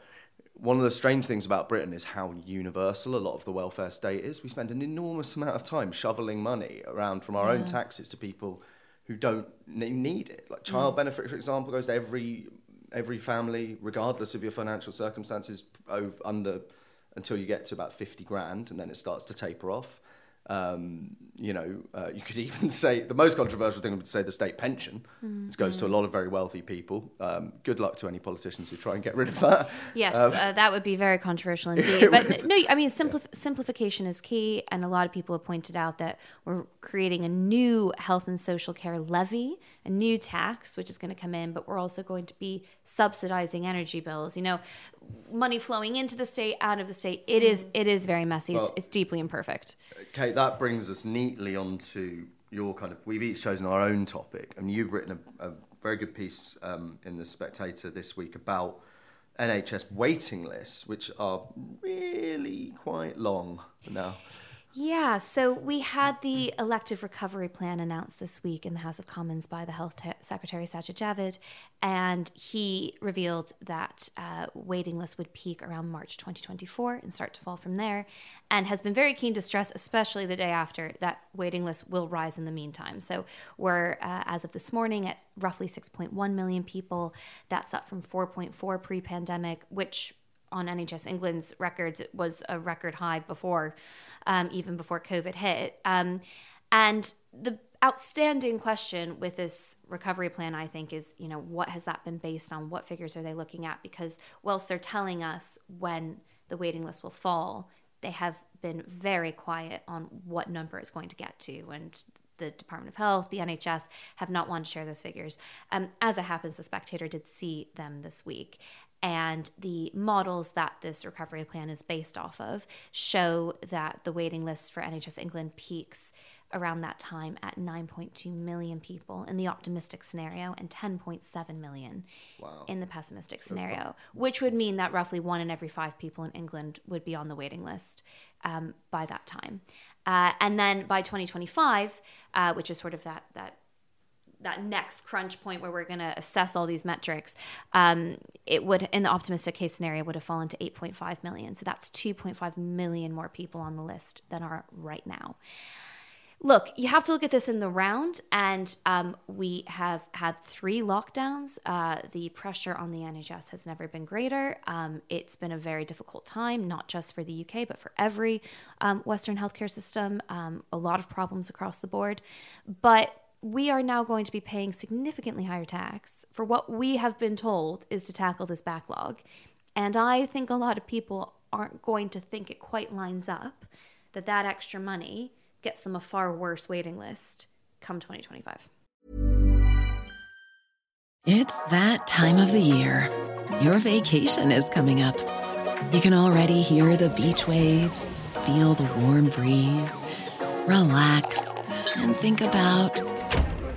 [0.53, 3.89] one of the strange things about Britain is how universal a lot of the welfare
[3.89, 4.43] state is.
[4.43, 8.17] We spend an enormous amount of time shoveling money around from our own taxes to
[8.17, 8.61] people
[9.05, 10.47] who don't need it.
[10.49, 12.47] Like child benefit, for example, goes to every
[12.91, 16.59] every family, regardless of your financial circumstances, over, under
[17.15, 20.00] until you get to about fifty grand, and then it starts to taper off.
[20.51, 24.21] Um, you know, uh, you could even say the most controversial thing would be say
[24.21, 25.03] the state pension,
[25.47, 27.11] which goes to a lot of very wealthy people.
[27.19, 29.69] Um, good luck to any politicians who try and get rid of that.
[29.95, 32.11] Yes, Um, uh, that would be very controversial indeed.
[32.11, 35.75] But no, I mean, simplif- simplification is key, and a lot of people have pointed
[35.75, 40.89] out that we're creating a new health and social care levy, a new tax, which
[40.89, 44.35] is going to come in, but we're also going to be subsidizing energy bills.
[44.35, 44.59] You know,
[45.31, 47.23] money flowing into the state, out of the state.
[47.27, 48.53] It is, it is very messy.
[48.53, 49.75] It's, Well- it's deeply imperfect.
[50.13, 52.99] Kate, that brings us neatly onto your kind of.
[53.05, 56.99] We've each chosen our own topic, and you've written a, a very good piece um,
[57.05, 58.81] in the Spectator this week about
[59.39, 61.41] NHS waiting lists, which are
[61.81, 64.17] really quite long now.
[64.73, 69.05] Yeah, so we had the elective recovery plan announced this week in the House of
[69.05, 71.39] Commons by the Health Secretary Sajid Javid,
[71.81, 77.41] and he revealed that uh, waiting lists would peak around March 2024 and start to
[77.41, 78.05] fall from there,
[78.49, 82.07] and has been very keen to stress, especially the day after, that waiting lists will
[82.07, 83.01] rise in the meantime.
[83.01, 83.25] So
[83.57, 87.13] we're, uh, as of this morning, at roughly 6.1 million people.
[87.49, 90.13] That's up from 4.4 pre-pandemic, which
[90.51, 93.75] on NHS England's records, it was a record high before,
[94.27, 95.79] um, even before COVID hit.
[95.85, 96.21] Um,
[96.71, 101.85] and the outstanding question with this recovery plan, I think, is you know what has
[101.85, 102.69] that been based on?
[102.69, 103.81] What figures are they looking at?
[103.81, 106.17] Because whilst they're telling us when
[106.49, 107.69] the waiting list will fall,
[108.01, 112.03] they have been very quiet on what number it's going to get to, and
[112.41, 113.87] the Department of Health, the NHS
[114.17, 115.37] have not wanted to share those figures.
[115.71, 118.59] Um, as it happens, the Spectator did see them this week,
[119.03, 124.45] and the models that this recovery plan is based off of show that the waiting
[124.45, 126.11] list for NHS England peaks
[126.53, 132.03] around that time at 9.2 million people in the optimistic scenario and 10.7 million
[132.39, 132.65] wow.
[132.67, 136.31] in the pessimistic scenario, which would mean that roughly one in every five people in
[136.31, 138.03] England would be on the waiting list
[138.43, 139.61] um, by that time.
[140.05, 142.01] Uh, and then by 2025,
[142.33, 143.57] uh, which is sort of that that
[144.43, 147.35] that next crunch point where we're going to assess all these metrics,
[147.73, 151.55] um, it would, in the optimistic case scenario, would have fallen to 8.5 million.
[151.55, 155.35] So that's 2.5 million more people on the list than are right now.
[156.43, 160.43] Look, you have to look at this in the round, and um, we have had
[160.43, 161.59] three lockdowns.
[161.67, 164.57] Uh, the pressure on the NHS has never been greater.
[164.65, 168.41] Um, it's been a very difficult time, not just for the UK, but for every
[168.81, 170.19] um, Western healthcare system.
[170.29, 172.23] Um, a lot of problems across the board.
[172.81, 177.17] But we are now going to be paying significantly higher tax for what we have
[177.17, 179.19] been told is to tackle this backlog.
[179.75, 183.65] And I think a lot of people aren't going to think it quite lines up
[184.13, 185.31] that that extra money
[185.63, 187.47] gets them a far worse waiting list
[187.79, 188.67] come 2025.
[191.25, 193.09] It's that time of the year.
[193.61, 195.19] Your vacation is coming up.
[195.91, 200.03] You can already hear the beach waves, feel the warm breeze,
[200.67, 201.47] relax,
[201.97, 203.01] and think about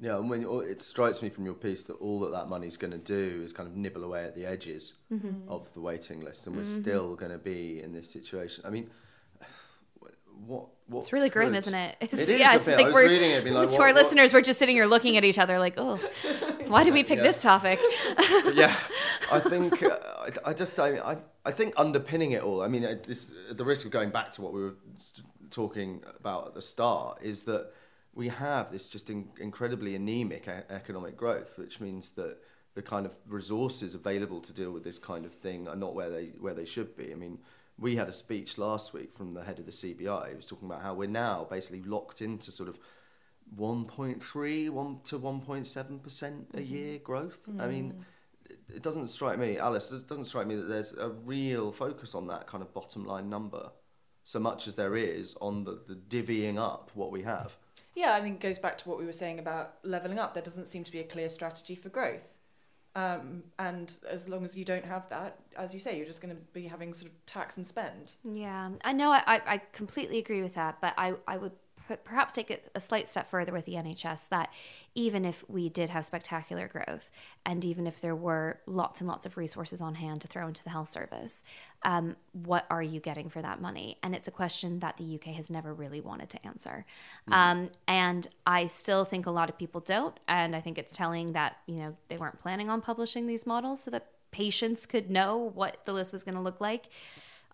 [0.00, 2.92] Yeah, and when it strikes me from your piece that all that that money's going
[2.92, 5.50] to do is kind of nibble away at the edges mm-hmm.
[5.50, 6.82] of the waiting list, and we're mm-hmm.
[6.82, 8.64] still going to be in this situation.
[8.64, 8.90] I mean,
[10.46, 10.68] what?
[10.86, 11.96] what it's really grim, isn't it?
[12.00, 13.94] It's, it is yeah, it's like we're it, like, to what, our what?
[13.96, 15.96] listeners, we're just sitting here looking at each other like, oh,
[16.68, 17.24] why did we pick yeah.
[17.24, 17.80] this topic?
[18.54, 18.76] yeah,
[19.32, 22.62] I think uh, I, I, just I, I, I think underpinning it all.
[22.62, 24.76] I mean, this, at the risk of going back to what we were
[25.50, 27.72] talking about at the start, is that
[28.18, 32.36] we have this just in, incredibly anemic a- economic growth, which means that
[32.74, 36.10] the kind of resources available to deal with this kind of thing are not where
[36.10, 37.12] they where they should be.
[37.12, 37.38] I mean,
[37.78, 40.30] we had a speech last week from the head of the CBI.
[40.30, 42.76] He was talking about how we're now basically locked into sort of
[43.56, 46.74] 1.3 1 to 1.7 percent a mm-hmm.
[46.74, 47.46] year growth.
[47.48, 47.60] Mm.
[47.60, 47.92] I mean,
[48.50, 48.56] mm.
[48.74, 49.92] it doesn't strike me, Alys.
[49.92, 53.30] It doesn't strike me that there's a real focus on that kind of bottom line
[53.30, 53.70] number,
[54.24, 57.56] so much as there is on the, the divvying up what we have.
[57.98, 60.32] Yeah, I mean, it goes back to what we were saying about levelling up.
[60.32, 62.28] There doesn't seem to be a clear strategy for growth.
[62.94, 66.32] Um, and as long as you don't have that, as you say, you're just going
[66.32, 68.12] to be having sort of tax and spend.
[68.22, 69.10] Yeah, I know.
[69.10, 71.50] I, I completely agree with that, but I, I would
[72.04, 74.52] perhaps take it a slight step further with the NHS that
[74.94, 77.10] even if we did have spectacular growth
[77.46, 80.62] and even if there were lots and lots of resources on hand to throw into
[80.64, 81.44] the health service,
[81.82, 83.98] um, what are you getting for that money?
[84.02, 86.84] And it's a question that the UK has never really wanted to answer.
[87.28, 87.32] Mm.
[87.32, 90.18] Um, and I still think a lot of people don't.
[90.28, 93.82] And I think it's telling that, you know, they weren't planning on publishing these models
[93.82, 96.88] so that patients could know what the list was going to look like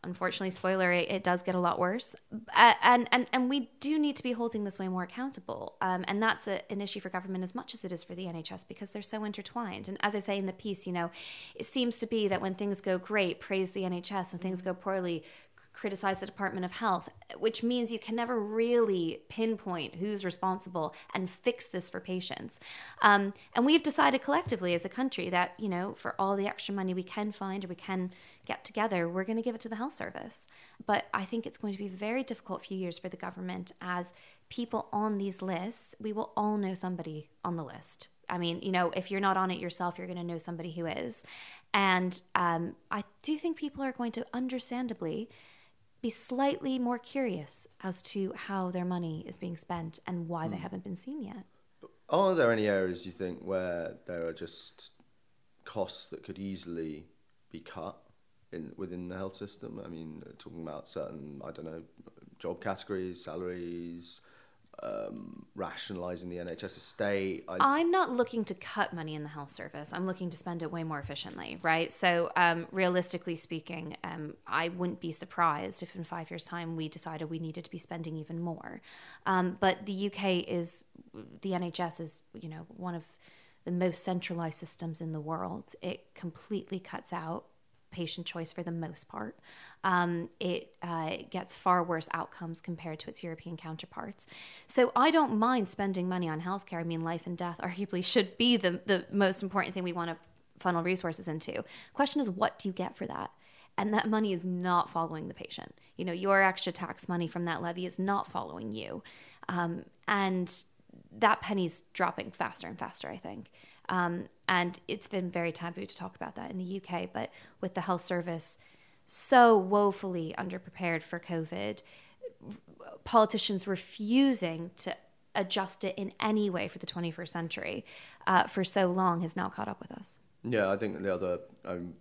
[0.06, 2.14] unfortunately spoiler it, it, does get a lot worse.
[2.56, 5.76] And and and we do need to be holding this way more accountable.
[5.80, 8.24] Um, and that's a, an issue for government as much as it is for the
[8.24, 9.88] nhs because they're so intertwined.
[9.88, 11.10] And as i say in the piece you know
[11.54, 14.74] it seems to be that when things go great praise the nhs when things go
[14.74, 15.24] poorly
[15.74, 17.08] criticize the Department of Health,
[17.38, 22.58] which means you can never really pinpoint who's responsible and fix this for patients.
[23.02, 26.72] Um, and we've decided collectively as a country that, you know, for all the extra
[26.72, 28.12] money we can find or we can
[28.46, 30.46] get together, we're going to give it to the health service.
[30.86, 33.72] But I think it's going to be a very difficult few years for the government
[33.80, 34.12] as
[34.48, 38.08] people on these lists, we will all know somebody on the list.
[38.28, 40.70] I mean, you know, if you're not on it yourself, you're going to know somebody
[40.70, 41.24] who is.
[41.72, 45.28] And um, I do think people are going to understandably
[46.04, 50.50] be slightly more curious as to how their money is being spent and why mm.
[50.50, 50.62] they hmm.
[50.62, 51.46] haven't been seen yet.
[52.10, 54.90] Are there any areas you think where there are just
[55.64, 57.06] costs that could easily
[57.50, 57.96] be cut
[58.52, 59.80] in within the health system?
[59.82, 61.82] I mean, talking about certain, I don't know,
[62.38, 64.20] job categories, salaries,
[64.82, 67.44] um, rationalising the NHS estate.
[67.48, 69.92] I, am not looking to cut money in the health service.
[69.92, 71.92] I'm looking to spend it way more efficiently, right?
[71.92, 76.88] So, um, realistically speaking, um, I wouldn't be surprised if in five years' time we
[76.88, 78.80] decided we needed to be spending even more.
[79.26, 80.84] Um, but the UK is,
[81.42, 83.04] the NHS is, you know, one of
[83.64, 85.74] the most centralised systems in the world.
[85.82, 87.44] It completely cuts out
[87.94, 89.38] patient choice for the most part.
[89.82, 94.26] Um, it uh, gets far worse outcomes compared to its European counterparts.
[94.66, 96.80] So I don't mind spending money on healthcare.
[96.80, 100.10] I mean, life and death arguably should be the, the most important thing we want
[100.10, 100.16] to
[100.58, 101.64] funnel resources into.
[101.94, 103.30] Question is, what do you get for that?
[103.76, 105.74] and that money is not following the patient.
[105.96, 109.02] You know, your extra tax money from that levy is not following you.
[109.48, 110.54] Um, and
[111.18, 113.50] that penny's dropping faster and faster, I think.
[113.88, 117.08] Um, and it's been very taboo to talk about that in the UK.
[117.12, 118.58] But with the health service
[119.06, 121.82] so woefully underprepared for COVID,
[123.04, 124.96] politicians refusing to
[125.34, 127.84] adjust it in any way for the 21st century
[128.26, 130.20] uh, for so long has now caught up with us.
[130.44, 131.40] Yeah, I think the other.
[131.64, 131.94] Um,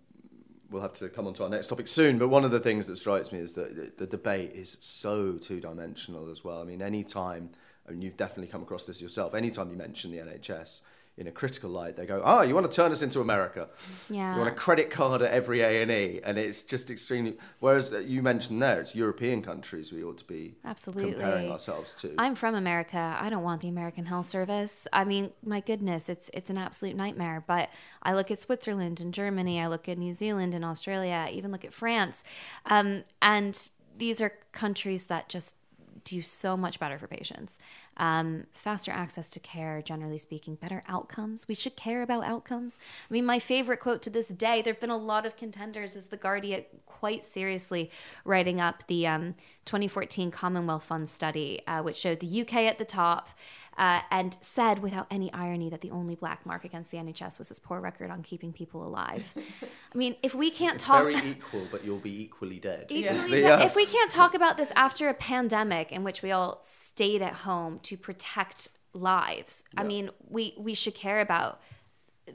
[0.70, 2.86] we'll have to come on to our next topic soon, but one of the things
[2.86, 6.60] that strikes me is that the debate is so two dimensional as well.
[6.60, 7.50] I mean, any time,
[7.88, 10.82] I mean, you've definitely come across this yourself, anytime you mention the NHS,
[11.16, 11.96] in a critical light.
[11.96, 13.68] They go, "Ah, oh, you want to turn us into America?
[14.10, 14.34] Yeah.
[14.34, 17.92] You want a credit card at every A and E, and it's just extremely." Whereas
[17.92, 22.14] uh, you mentioned there, it's European countries we ought to be absolutely comparing ourselves to.
[22.18, 23.16] I'm from America.
[23.20, 24.86] I don't want the American health service.
[24.92, 27.44] I mean, my goodness, it's it's an absolute nightmare.
[27.46, 27.70] But
[28.02, 29.60] I look at Switzerland and Germany.
[29.60, 31.26] I look at New Zealand and Australia.
[31.28, 32.24] I even look at France,
[32.66, 35.56] um, and these are countries that just
[36.04, 37.58] do so much better for patients.
[37.96, 41.46] Um, faster access to care, generally speaking, better outcomes.
[41.46, 42.78] We should care about outcomes.
[43.08, 45.94] I mean, my favorite quote to this day, there have been a lot of contenders,
[45.94, 47.90] is The Guardian quite seriously
[48.24, 52.84] writing up the um, 2014 Commonwealth Fund study, uh, which showed the UK at the
[52.84, 53.28] top
[53.76, 57.48] uh, and said without any irony that the only black mark against the NHS was
[57.48, 59.34] his poor record on keeping people alive.
[59.94, 62.86] I mean, if we can't it's talk, very equal, but you'll be equally dead.
[62.88, 63.64] Equally yeah.
[63.64, 67.34] If we can't talk about this after a pandemic in which we all stayed at
[67.34, 69.80] home to protect lives, yeah.
[69.80, 71.60] I mean, we we should care about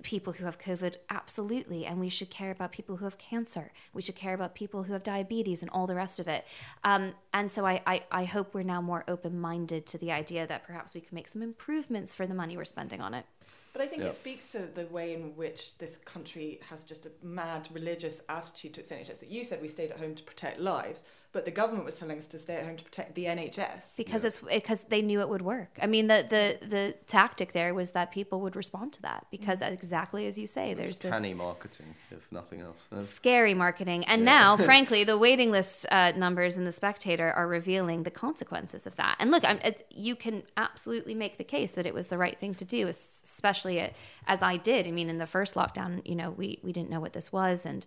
[0.03, 1.85] people who have COVID, absolutely.
[1.85, 3.71] And we should care about people who have cancer.
[3.93, 6.45] We should care about people who have diabetes and all the rest of it.
[6.83, 10.47] Um, and so I, I, I hope we're now more open minded to the idea
[10.47, 13.25] that perhaps we can make some improvements for the money we're spending on it.
[13.73, 14.09] But I think yeah.
[14.09, 18.73] it speaks to the way in which this country has just a mad religious attitude
[18.75, 19.19] to its NHS.
[19.19, 22.17] That you said we stayed at home to protect lives, but the government was telling
[22.17, 24.27] us to stay at home to protect the NHS because yeah.
[24.27, 25.77] it's because they knew it would work.
[25.79, 29.61] I mean, the the the tactic there was that people would respond to that because
[29.61, 29.73] mm-hmm.
[29.73, 32.87] exactly as you say, there's this canny marketing, if nothing else.
[33.01, 34.39] Scary marketing, and yeah.
[34.39, 38.95] now, frankly, the waiting list uh, numbers in the Spectator are revealing the consequences of
[38.95, 39.15] that.
[39.19, 42.55] And look, it, you can absolutely make the case that it was the right thing
[42.55, 43.91] to do, especially
[44.25, 44.87] as I did.
[44.87, 47.67] I mean, in the first lockdown, you know, we we didn't know what this was,
[47.67, 47.85] and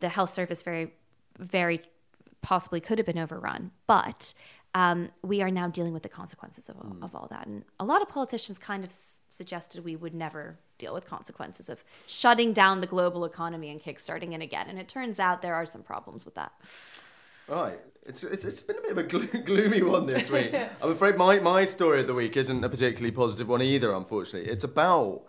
[0.00, 0.92] the health service very
[1.38, 1.82] very
[2.42, 3.70] possibly could have been overrun.
[3.86, 4.34] But
[4.74, 7.02] um, we are now dealing with the consequences of, mm.
[7.02, 7.46] of all that.
[7.46, 11.68] And a lot of politicians kind of s- suggested we would never deal with consequences
[11.68, 14.68] of shutting down the global economy and kickstarting it again.
[14.68, 16.52] And it turns out there are some problems with that.
[17.48, 17.78] Right.
[18.04, 20.54] It's, it's, it's been a bit of a glo- gloomy one this week.
[20.82, 24.50] I'm afraid my, my story of the week isn't a particularly positive one either, unfortunately.
[24.50, 25.24] It's about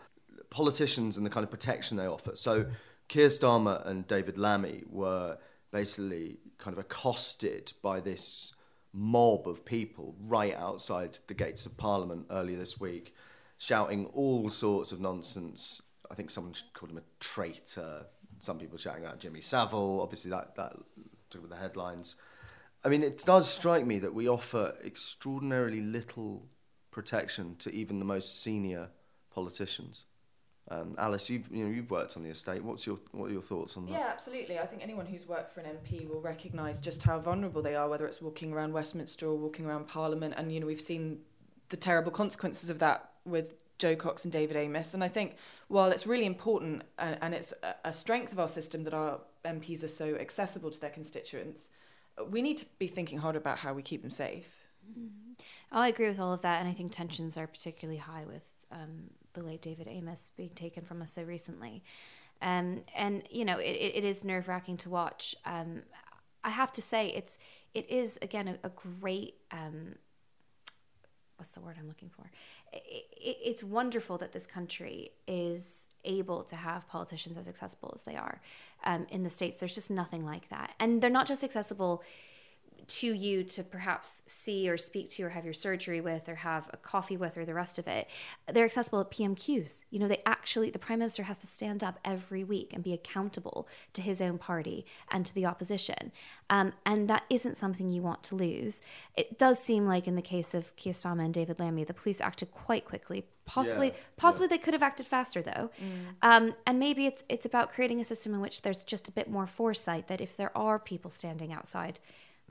[0.50, 2.36] politicians and the kind of protection they offer.
[2.36, 2.68] So,
[3.10, 5.38] Keir Starmer and David Lammy were
[5.72, 8.54] basically kind of accosted by this
[8.94, 13.14] mob of people right outside the gates of Parliament earlier this week,
[13.58, 15.82] shouting all sorts of nonsense.
[16.10, 18.06] I think someone called him a traitor.
[18.40, 20.00] Some people shouting out Jimmy Savile.
[20.02, 20.74] Obviously, that that
[21.30, 22.16] took with the headlines.
[22.86, 26.46] I mean, it does strike me that we offer extraordinarily little
[26.92, 28.90] protection to even the most senior
[29.34, 30.06] politicians.
[30.72, 32.64] Um, Alys, you've you know you've worked on the estate.
[32.64, 33.92] What's your what are your thoughts on that?
[33.92, 34.60] Yeah, absolutely.
[34.60, 37.90] I think anyone who's worked for an MP will recognise just how vulnerable they are,
[37.90, 40.36] whether it's walking around Westminster or walking around Parliament.
[40.38, 41.20] And you know, we've seen
[41.70, 44.94] the terrible consequences of that with Jo Cox and David Amess.
[44.94, 45.36] And I think
[45.68, 49.20] while it's really important and, and it's a, a strength of our system that our
[49.44, 51.64] MPs are so accessible to their constituents,
[52.30, 54.48] we need to be thinking hard about how we keep them safe.
[55.72, 58.44] Oh, I agree with all of that, and I think tensions are particularly high with
[58.72, 61.84] um, the late David Amess being taken from us so recently.
[62.42, 65.36] Um, and you know, it, it is nerve wracking to watch.
[65.46, 65.84] Um,
[66.44, 67.40] I have to say, it's
[67.74, 69.36] it is again a, a great.
[69.52, 69.96] Um,
[71.38, 72.30] what's the word I'm looking for?
[72.72, 78.04] It, it, it's wonderful that this country is able to have politicians as accessible as
[78.04, 78.42] they are.
[78.84, 82.04] Um, in the states, there's just nothing like that, and they're not just accessible
[82.88, 86.70] to you to perhaps see or speak to or have your surgery with or have
[86.74, 88.10] a coffee with or the rest of it
[88.52, 92.00] they're accessible at pmqs you know they actually the prime minister has to stand up
[92.04, 96.12] every week and be accountable to his own party and to the opposition.
[96.50, 98.82] Um, and that isn't something you want to lose.
[99.16, 102.22] It does seem like in the case of Keir Starmer and David Lammy the police
[102.22, 103.26] acted quite quickly.
[103.46, 105.70] Possibly Yeah, possibly they could have acted faster though.
[106.22, 109.30] Um, and maybe it's it's about creating a system in which there's just a bit
[109.30, 112.00] more foresight that if there are people standing outside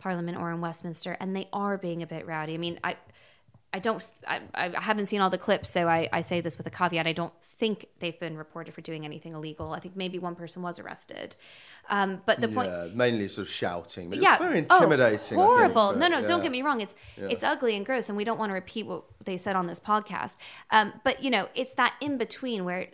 [0.01, 2.55] Parliament or in Westminster, and they are being a bit rowdy.
[2.55, 2.97] I mean, I.
[3.75, 4.07] I don't.
[4.29, 7.07] I, I haven't seen all the clips, so I, I say this with a caveat.
[7.07, 9.73] I don't think they've been reported for doing anything illegal.
[9.73, 11.37] I think maybe one person was arrested,
[11.89, 12.95] um, but the point.
[12.95, 15.19] mainly sort of shouting, but yeah, it's very oh, intimidating.
[15.21, 15.93] Think, horrible.
[15.93, 16.83] for- no, no, don't get me wrong.
[16.83, 19.67] It's it's ugly and gross, and we don't want to repeat what they said on
[19.67, 20.37] this podcast.
[20.71, 22.89] Um, but you know, it's that in between where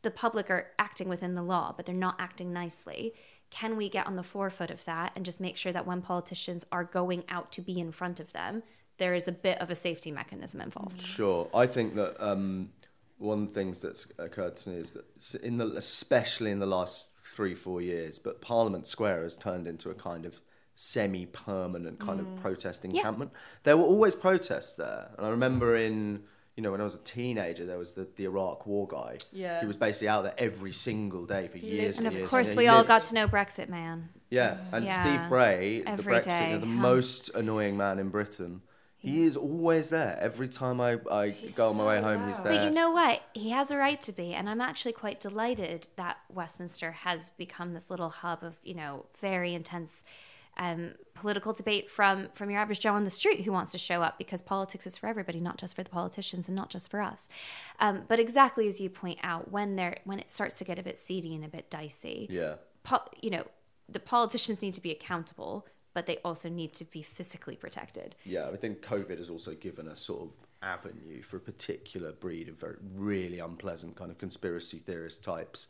[0.00, 3.14] the public are acting within the law, but they're not acting nicely.
[3.52, 6.64] Can we get on the forefoot of that and just make sure that when politicians
[6.72, 8.62] are going out to be in front of them,
[8.96, 11.02] there is a bit of a safety mechanism involved?
[11.02, 11.48] Sure.
[11.54, 12.70] I think that um,
[13.18, 16.66] one of the things that's occurred to me is that in the, especially in the
[16.66, 20.40] last three, four years, but Parliament Square has turned into a kind of
[20.74, 23.30] semi-permanent kind of protest encampment.
[23.64, 26.22] There were always protests there, and I remember in
[26.56, 29.18] you know when I was a teenager, there was the, the Iraq War guy.
[29.32, 29.60] Yeah.
[29.60, 31.98] He was basically out there every single day for years And years.
[31.98, 32.28] and of years.
[32.30, 34.08] course, he we all lived- got to know Brexit Man.
[34.30, 35.00] Yeah, and Yeah.
[35.02, 36.72] Steve Bray, the Brexit, day, you know, the huh?
[36.72, 38.62] most annoying man in Britain.
[38.98, 40.16] He is always there.
[40.20, 42.52] Every time I, I go on my way so home, he's there.
[42.54, 43.20] But you know what?
[43.34, 47.72] He has a right to be, and I'm actually quite delighted that Westminster has become
[47.74, 50.04] this little hub of, you know, very intense
[50.58, 54.02] um, political debate from from your average Joe on the street who wants to show
[54.02, 57.00] up because politics is for everybody, not just for the politicians and not just for
[57.00, 57.28] us.
[57.80, 60.82] Um, but exactly as you point out, when they're when it starts to get a
[60.82, 62.56] bit seedy and a bit dicey, Yeah.
[62.82, 63.44] po- you know,
[63.88, 68.16] the politicians need to be accountable, but they also need to be physically protected.
[68.24, 70.30] Yeah, I think COVID has also given a sort of
[70.62, 75.68] avenue for a particular breed of very really unpleasant kind of conspiracy theorist types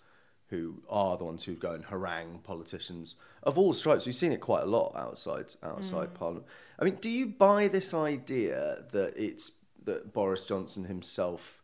[0.53, 4.05] who are the ones who go and harangue politicians of all stripes.
[4.05, 6.14] We've seen it quite a lot outside outside mm.
[6.14, 6.46] Parliament.
[6.78, 9.53] I mean, do you buy this idea that it's
[9.84, 11.61] that Boris Johnson himself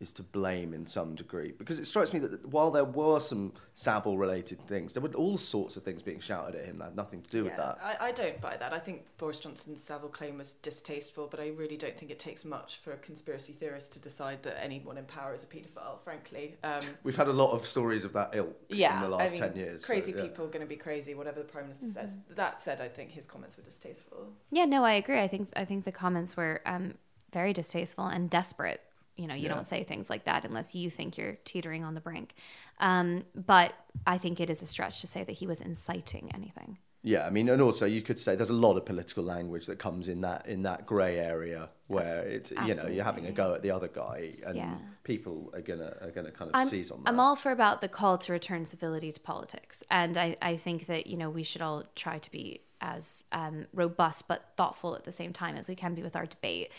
[0.00, 1.52] is to blame in some degree?
[1.56, 5.38] Because it strikes me that while there were some Savile related things, there were all
[5.38, 7.78] sorts of things being shouted at him that had nothing to do with that.
[7.82, 8.72] I, I don't buy that.
[8.72, 12.44] I think Boris Johnson's Savile claim was distasteful, but I really don't think it takes
[12.44, 16.56] much for a conspiracy theorist to decide that anyone in power is a paedophile, frankly.
[16.64, 19.32] Um, We've had a lot of stories of that ilk yeah, in the last I
[19.32, 19.82] mean, 10 years.
[19.82, 20.22] so, Crazy yeah.
[20.22, 22.12] people are going to be crazy, whatever the Prime Minister says.
[22.30, 24.28] That said, I think his comments were distasteful.
[24.50, 25.20] Yeah, no, I agree.
[25.20, 26.94] I think I think the comments were um,
[27.32, 28.80] very distasteful and desperate.
[29.20, 29.54] You know, you Yeah.
[29.54, 32.34] don't say things like that unless you think you're teetering on the brink.
[32.78, 33.74] Um, but
[34.06, 36.78] I think it is a stretch to say that he was inciting anything.
[37.02, 39.78] Yeah, I mean, and also you could say there's a lot of political language that
[39.78, 43.54] comes in that in that grey area where it, you know, you're having a go
[43.54, 44.76] at the other guy, and Yeah.
[45.02, 47.08] people are gonna are gonna kind of I'm, seize on that.
[47.08, 50.86] I'm all for about the call to return civility to politics, and I, I think
[50.86, 55.04] that you know we should all try to be as um, robust but thoughtful at
[55.04, 56.70] the same time as we can be with our debate.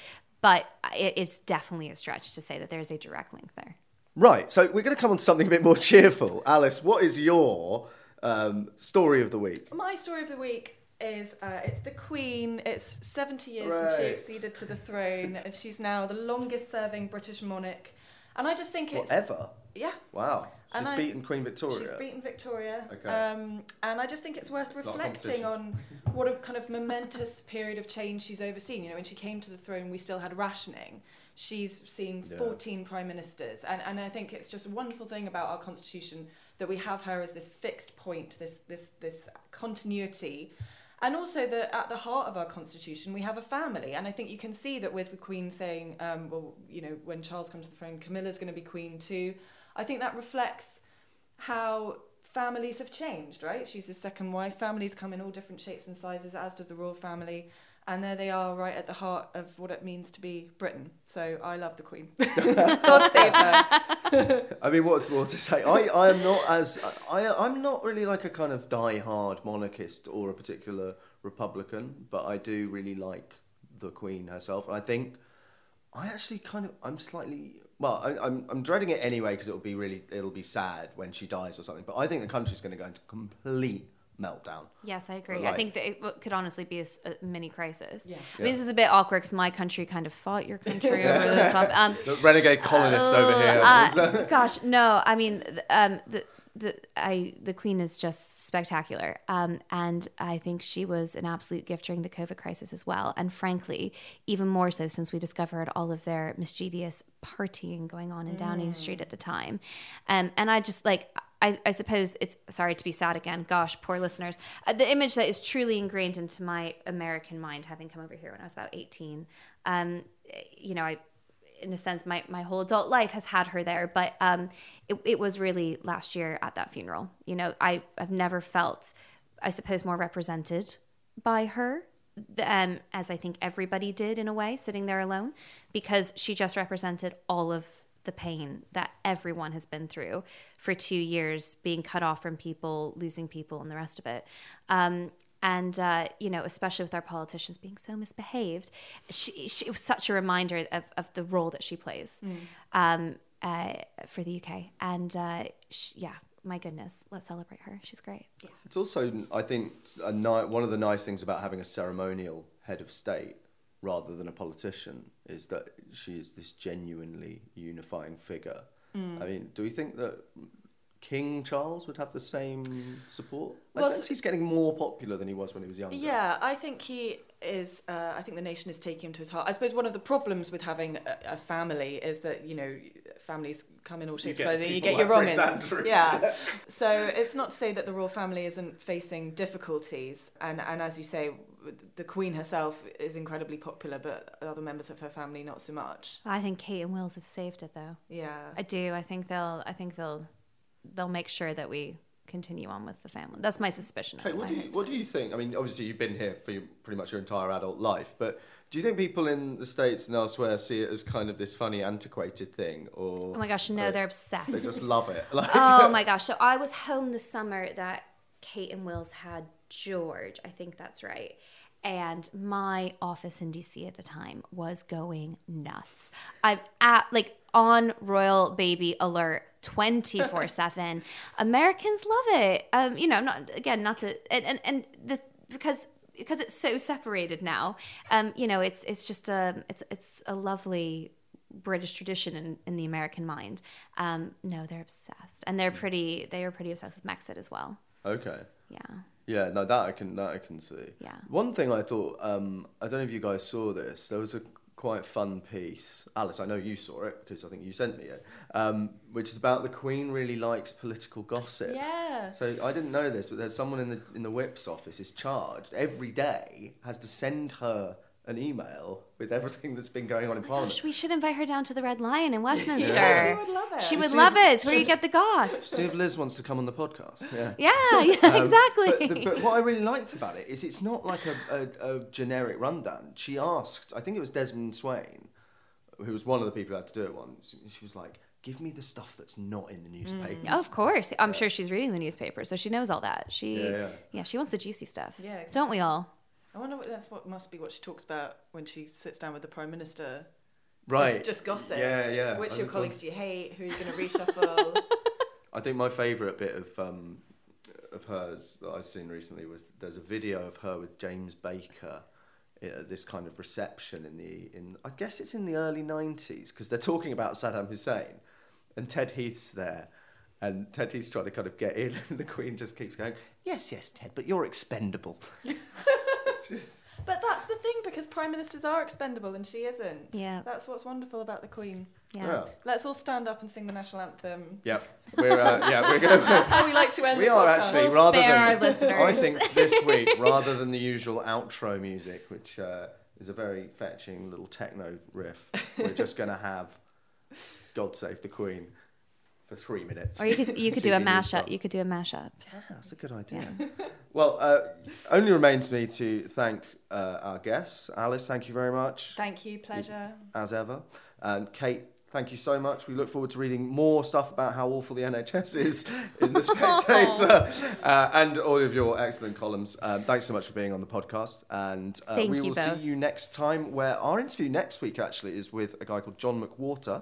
[0.42, 0.66] But
[0.96, 3.76] it, it's definitely a stretch to say that there's a direct link there.
[4.16, 6.44] Right, so we're going to come on to something a bit more cheerful.
[6.46, 7.88] Alys, what is your
[8.22, 9.74] um, story of the week?
[9.74, 12.62] My story of the week is uh, it's the Queen.
[12.66, 17.42] It's 70 years since she acceded to the throne, and she's now the longest-serving British
[17.42, 17.92] monarch.
[18.36, 19.50] And I just think it's Whatever.
[19.76, 19.92] Yeah.
[20.12, 20.48] Wow.
[20.74, 21.80] And She's I- beaten Queen Victoria.
[21.80, 22.86] She's beaten Victoria.
[22.92, 23.10] Okay.
[23.10, 25.78] Um, and I just think it's worth It's reflecting on
[26.14, 28.84] what a kind of momentous period of change she's overseen.
[28.84, 31.02] You know, when she came to the throne, we still had rationing.
[31.36, 32.38] She's seen Yeah.
[32.38, 33.64] 14 prime ministers.
[33.64, 37.02] And, and I think it's just a wonderful thing about our constitution that we have
[37.02, 40.54] her as this fixed point, this, this, this continuity.
[41.02, 43.94] And also that at the heart of our constitution, we have a family.
[43.94, 46.96] And I think you can see that with the Queen saying, um, well, you know,
[47.06, 49.34] when Charles comes to the throne, Camilla's going to be Queen too.
[49.76, 50.80] I think that reflects
[51.38, 53.68] how families have changed, right?
[53.68, 54.58] She's his second wife.
[54.58, 57.50] Families come in all different shapes and sizes, as does the royal family.
[57.88, 60.92] And there they are, right at the heart of what it means to be Britain.
[61.06, 62.10] So I love the Queen.
[62.20, 64.58] God save her.
[64.62, 65.64] I mean, what's more to say?
[65.64, 70.08] I, I am not as I I'm not really like a kind of die-hard monarchist
[70.08, 73.38] or a particular Republican, but I do really like
[73.80, 75.16] the Queen herself, and I think
[75.92, 79.60] I actually kind of I'm slightly well I, I'm I'm dreading it anyway because it'll
[79.60, 81.84] be really it'll be sad when she dies or something.
[81.86, 83.88] But I think the country's going to go into complete
[84.22, 84.66] meltdown.
[84.84, 85.40] Yes, I agree.
[85.40, 86.86] Like- I think that it could honestly be a
[87.24, 88.06] mini crisis.
[88.08, 88.18] Yeah.
[88.38, 91.08] I mean, this is a bit awkward because my country kind of fought your country
[91.08, 91.56] over this.
[91.56, 93.60] Um, The renegade colonist over here.
[93.64, 95.02] uh, gosh, no.
[95.06, 96.24] I mean, um, the
[96.56, 101.66] the I the Queen is just spectacular, um, and I think she was an absolute
[101.66, 103.14] gift during the COVID crisis as well.
[103.18, 103.94] And frankly,
[104.28, 108.74] even more so since we discovered all of their mischievous partying going on in Downing
[108.74, 109.60] Street at the time.
[110.08, 111.10] Um, and I just like.
[111.44, 113.48] I, I suppose it's sorry to be sad again.
[113.50, 114.38] Gosh, poor listeners.
[114.68, 118.32] Uh, the image that is truly ingrained into my American mind, having come over here
[118.32, 119.26] when I was about eighteen.
[119.66, 120.04] Um,
[120.56, 120.98] you know, I
[121.62, 123.90] in a sense, my, my whole adult life has had her there.
[123.94, 124.50] But um,
[124.88, 127.10] it, it was really last year at that funeral.
[127.26, 128.94] You know, I, I've never felt,
[129.42, 130.78] I suppose, more represented
[131.24, 131.84] by her
[132.44, 135.34] um, as I think everybody did in a way, sitting there alone,
[135.74, 137.66] because she just represented all of
[138.04, 140.24] the pain that everyone has been through
[140.58, 144.26] for two years, being cut off from people, losing people, and the rest of it.
[144.70, 145.12] Um,
[145.44, 148.72] and uh, you know, especially with our politicians being so misbehaved,
[149.10, 152.22] she, she it was such a reminder of, of the role that she plays
[152.74, 153.74] um, uh,
[154.08, 154.66] for the UK.
[154.80, 156.14] And uh, sh yeah,
[156.44, 157.80] my goodness, let's celebrate her.
[157.84, 158.26] She's great.
[158.66, 159.74] It's also, I think,
[160.04, 163.36] a ni- one of the nice things about having a ceremonial head of state
[163.82, 168.62] rather than a politician is that she is this genuinely unifying figure.
[168.94, 170.20] I mean, do we think that
[171.02, 173.56] King Charles would have the same support?
[173.76, 175.96] I Well, sense he's getting more popular than he was when he was younger.
[175.96, 177.82] Yeah, I think he is.
[177.88, 179.50] Uh, I think the nation is taking him to his heart.
[179.50, 182.78] I suppose one of the problems with having a, a family is that you know
[183.20, 184.70] families come in all shapes get sizes.
[184.70, 185.74] You get your like wrong ends.
[185.86, 186.34] Yeah.
[186.68, 190.98] so it's not to say that the royal family isn't facing difficulties, and and as
[190.98, 191.32] you say,
[191.96, 196.20] the Queen herself is incredibly popular, but other members of her family not so much.
[196.26, 197.96] I think Kate and Wills have saved it though.
[198.10, 198.40] Yeah.
[198.58, 198.94] I do.
[198.94, 199.64] I think they'll.
[199.66, 200.26] I think they'll.
[200.96, 201.96] They'll make sure that we
[202.28, 203.40] continue on with the family.
[203.42, 204.20] That's my suspicion.
[204.26, 205.34] Okay, what do you what do you think?
[205.34, 208.40] I mean, obviously you've been here for your, pretty much your entire adult life, but
[208.70, 211.54] do you think people in the states and elsewhere see it as kind of this
[211.54, 214.50] funny, antiquated thing, or Oh my gosh, no, they- they're obsessed.
[214.52, 215.26] They just love it.
[215.34, 216.24] Like, oh my gosh.
[216.24, 218.04] So I was home the summer that
[218.40, 220.40] Kate and Wills had George.
[220.46, 221.36] I think that's right.
[221.84, 226.12] And my office in DC at the time was going nuts.
[226.44, 231.02] I'm at like on royal baby alert 24 7.
[231.38, 232.66] Americans love it.
[232.74, 235.88] Um, you know, not again, not to, and, and, and this, because
[236.18, 237.76] because it's so separated now
[238.12, 241.12] um you know it's it's just a it's it's a lovely
[241.54, 243.62] British tradition in, in the American mind.
[243.98, 246.28] Um, no, they're obsessed, and they're pretty.
[246.32, 247.78] They are pretty obsessed with Megxit as well.
[248.06, 248.40] okay.
[248.70, 248.80] Yeah,
[249.28, 250.92] Yeah, no, that I can that I can see.
[251.00, 251.16] Yeah.
[251.28, 254.08] One thing I thought, um, I don't know if you guys saw this.
[254.08, 254.42] There was a
[254.82, 256.08] quite a fun piece.
[256.18, 258.26] Alys, I know you saw it because I think you sent me it.
[258.56, 261.76] Um, which is about the Queen really likes political gossip.
[261.76, 262.32] Yeah.
[262.32, 265.12] So I didn't know this, but there's someone in the in the Whip's office is
[265.12, 267.96] charged every day has to send her
[268.28, 270.72] an email with everything that's been going on in Parliament.
[270.72, 272.94] Gosh, we should invite her down to the Red Lion in Westminster.
[272.94, 273.82] Yeah, she would love it.
[273.84, 274.54] She would see love if- it.
[274.54, 275.52] It's where you get the goss.
[275.70, 277.20] See if Liz wants to come on the podcast.
[277.34, 277.54] Yeah.
[277.58, 279.08] Yeah, yeah, Um, exactly.
[279.08, 281.96] But, the, but what I really liked about it is it's not like a, a,
[281.96, 283.14] a generic rundown.
[283.16, 285.28] She asked, I think it was Desmond Swayne,
[285.98, 287.56] who was one of the people who had to do it once.
[287.70, 291.34] She was like, "Give me the stuff that's not in the newspapers." of course, I'm
[291.34, 293.26] sure she's reading the newspaper, so she knows all that.
[293.30, 294.24] She, Yeah, yeah.
[294.24, 295.16] she wants the juicy stuff.
[295.18, 295.52] Yeah, exactly.
[295.54, 296.08] don't we all?
[296.54, 299.34] I wonder what that's what must be what she talks about when she sits down
[299.34, 300.26] with the prime minister.
[300.88, 301.16] Right.
[301.16, 301.78] Just, just gossip.
[301.78, 302.38] Yeah, yeah.
[302.38, 303.54] Which I of your colleagues do you hate?
[303.54, 304.82] Who are you going to reshuffle?
[305.54, 307.20] I think my favourite bit of um,
[307.94, 311.36] of of hers that I've seen recently was there's a video of her with James
[311.36, 312.02] Baker
[312.62, 316.50] at this kind of reception in the in I guess it's in the early 90s
[316.50, 318.20] because they're talking about Saddam Hussein
[318.78, 319.88] and Ted Heath's there
[320.42, 323.14] and Ted Heath's trying to kind of get in and the Queen just keeps going
[323.46, 325.20] yes yes Ted but you're expendable
[326.58, 330.10] Just- But that's the thing because prime ministers are expendable and she isn't.
[330.12, 330.42] Yeah.
[330.46, 331.88] That's what's wonderful about the Queen.
[332.14, 332.28] Yeah.
[332.28, 334.60] yeah Let's all stand up and sing the national anthem.
[334.66, 334.88] Yep.
[335.18, 337.58] We're uh, yeah we're going That's how we like to end We the are podcast.
[337.58, 338.92] actually We'll rather spare than our listeners.
[338.92, 342.88] I think this week rather than the usual outro music, which uh,
[343.20, 345.44] is a very fetching little techno riff,
[345.78, 346.68] we're just going to have
[347.74, 348.68] "God Save the Queen"
[349.52, 350.22] for three minutes.
[350.22, 351.50] Or you could you could do a mashup.
[351.50, 352.32] You could do a mashup.
[352.54, 353.46] Yeah, that's a good idea.
[354.14, 354.60] well, uh,
[355.10, 357.90] only remains me to thank uh, our guests.
[357.98, 360.14] Alys, thank you very much Thank you, pleasure.
[360.34, 360.82] as ever,
[361.22, 361.84] and Kate.
[362.12, 362.90] Thank you so much.
[362.90, 365.86] We look forward to reading more stuff about how awful the NHS is
[366.20, 367.50] in The Spectator
[367.84, 369.78] uh, and all of your excellent columns.
[369.82, 371.46] Um, thanks so much for being on the podcast.
[371.50, 375.00] And uh, Thank we you will see you next time, where our interview next week
[375.00, 377.02] actually is with a guy called John McWhorter,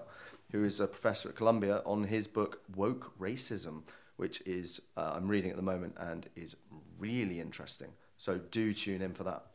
[0.51, 3.83] who is a professor at Columbia, on his book Woke Racism,
[4.17, 6.55] which is uh, I'm reading at the moment and is
[6.97, 7.89] really interesting.
[8.17, 9.45] So do tune in for that.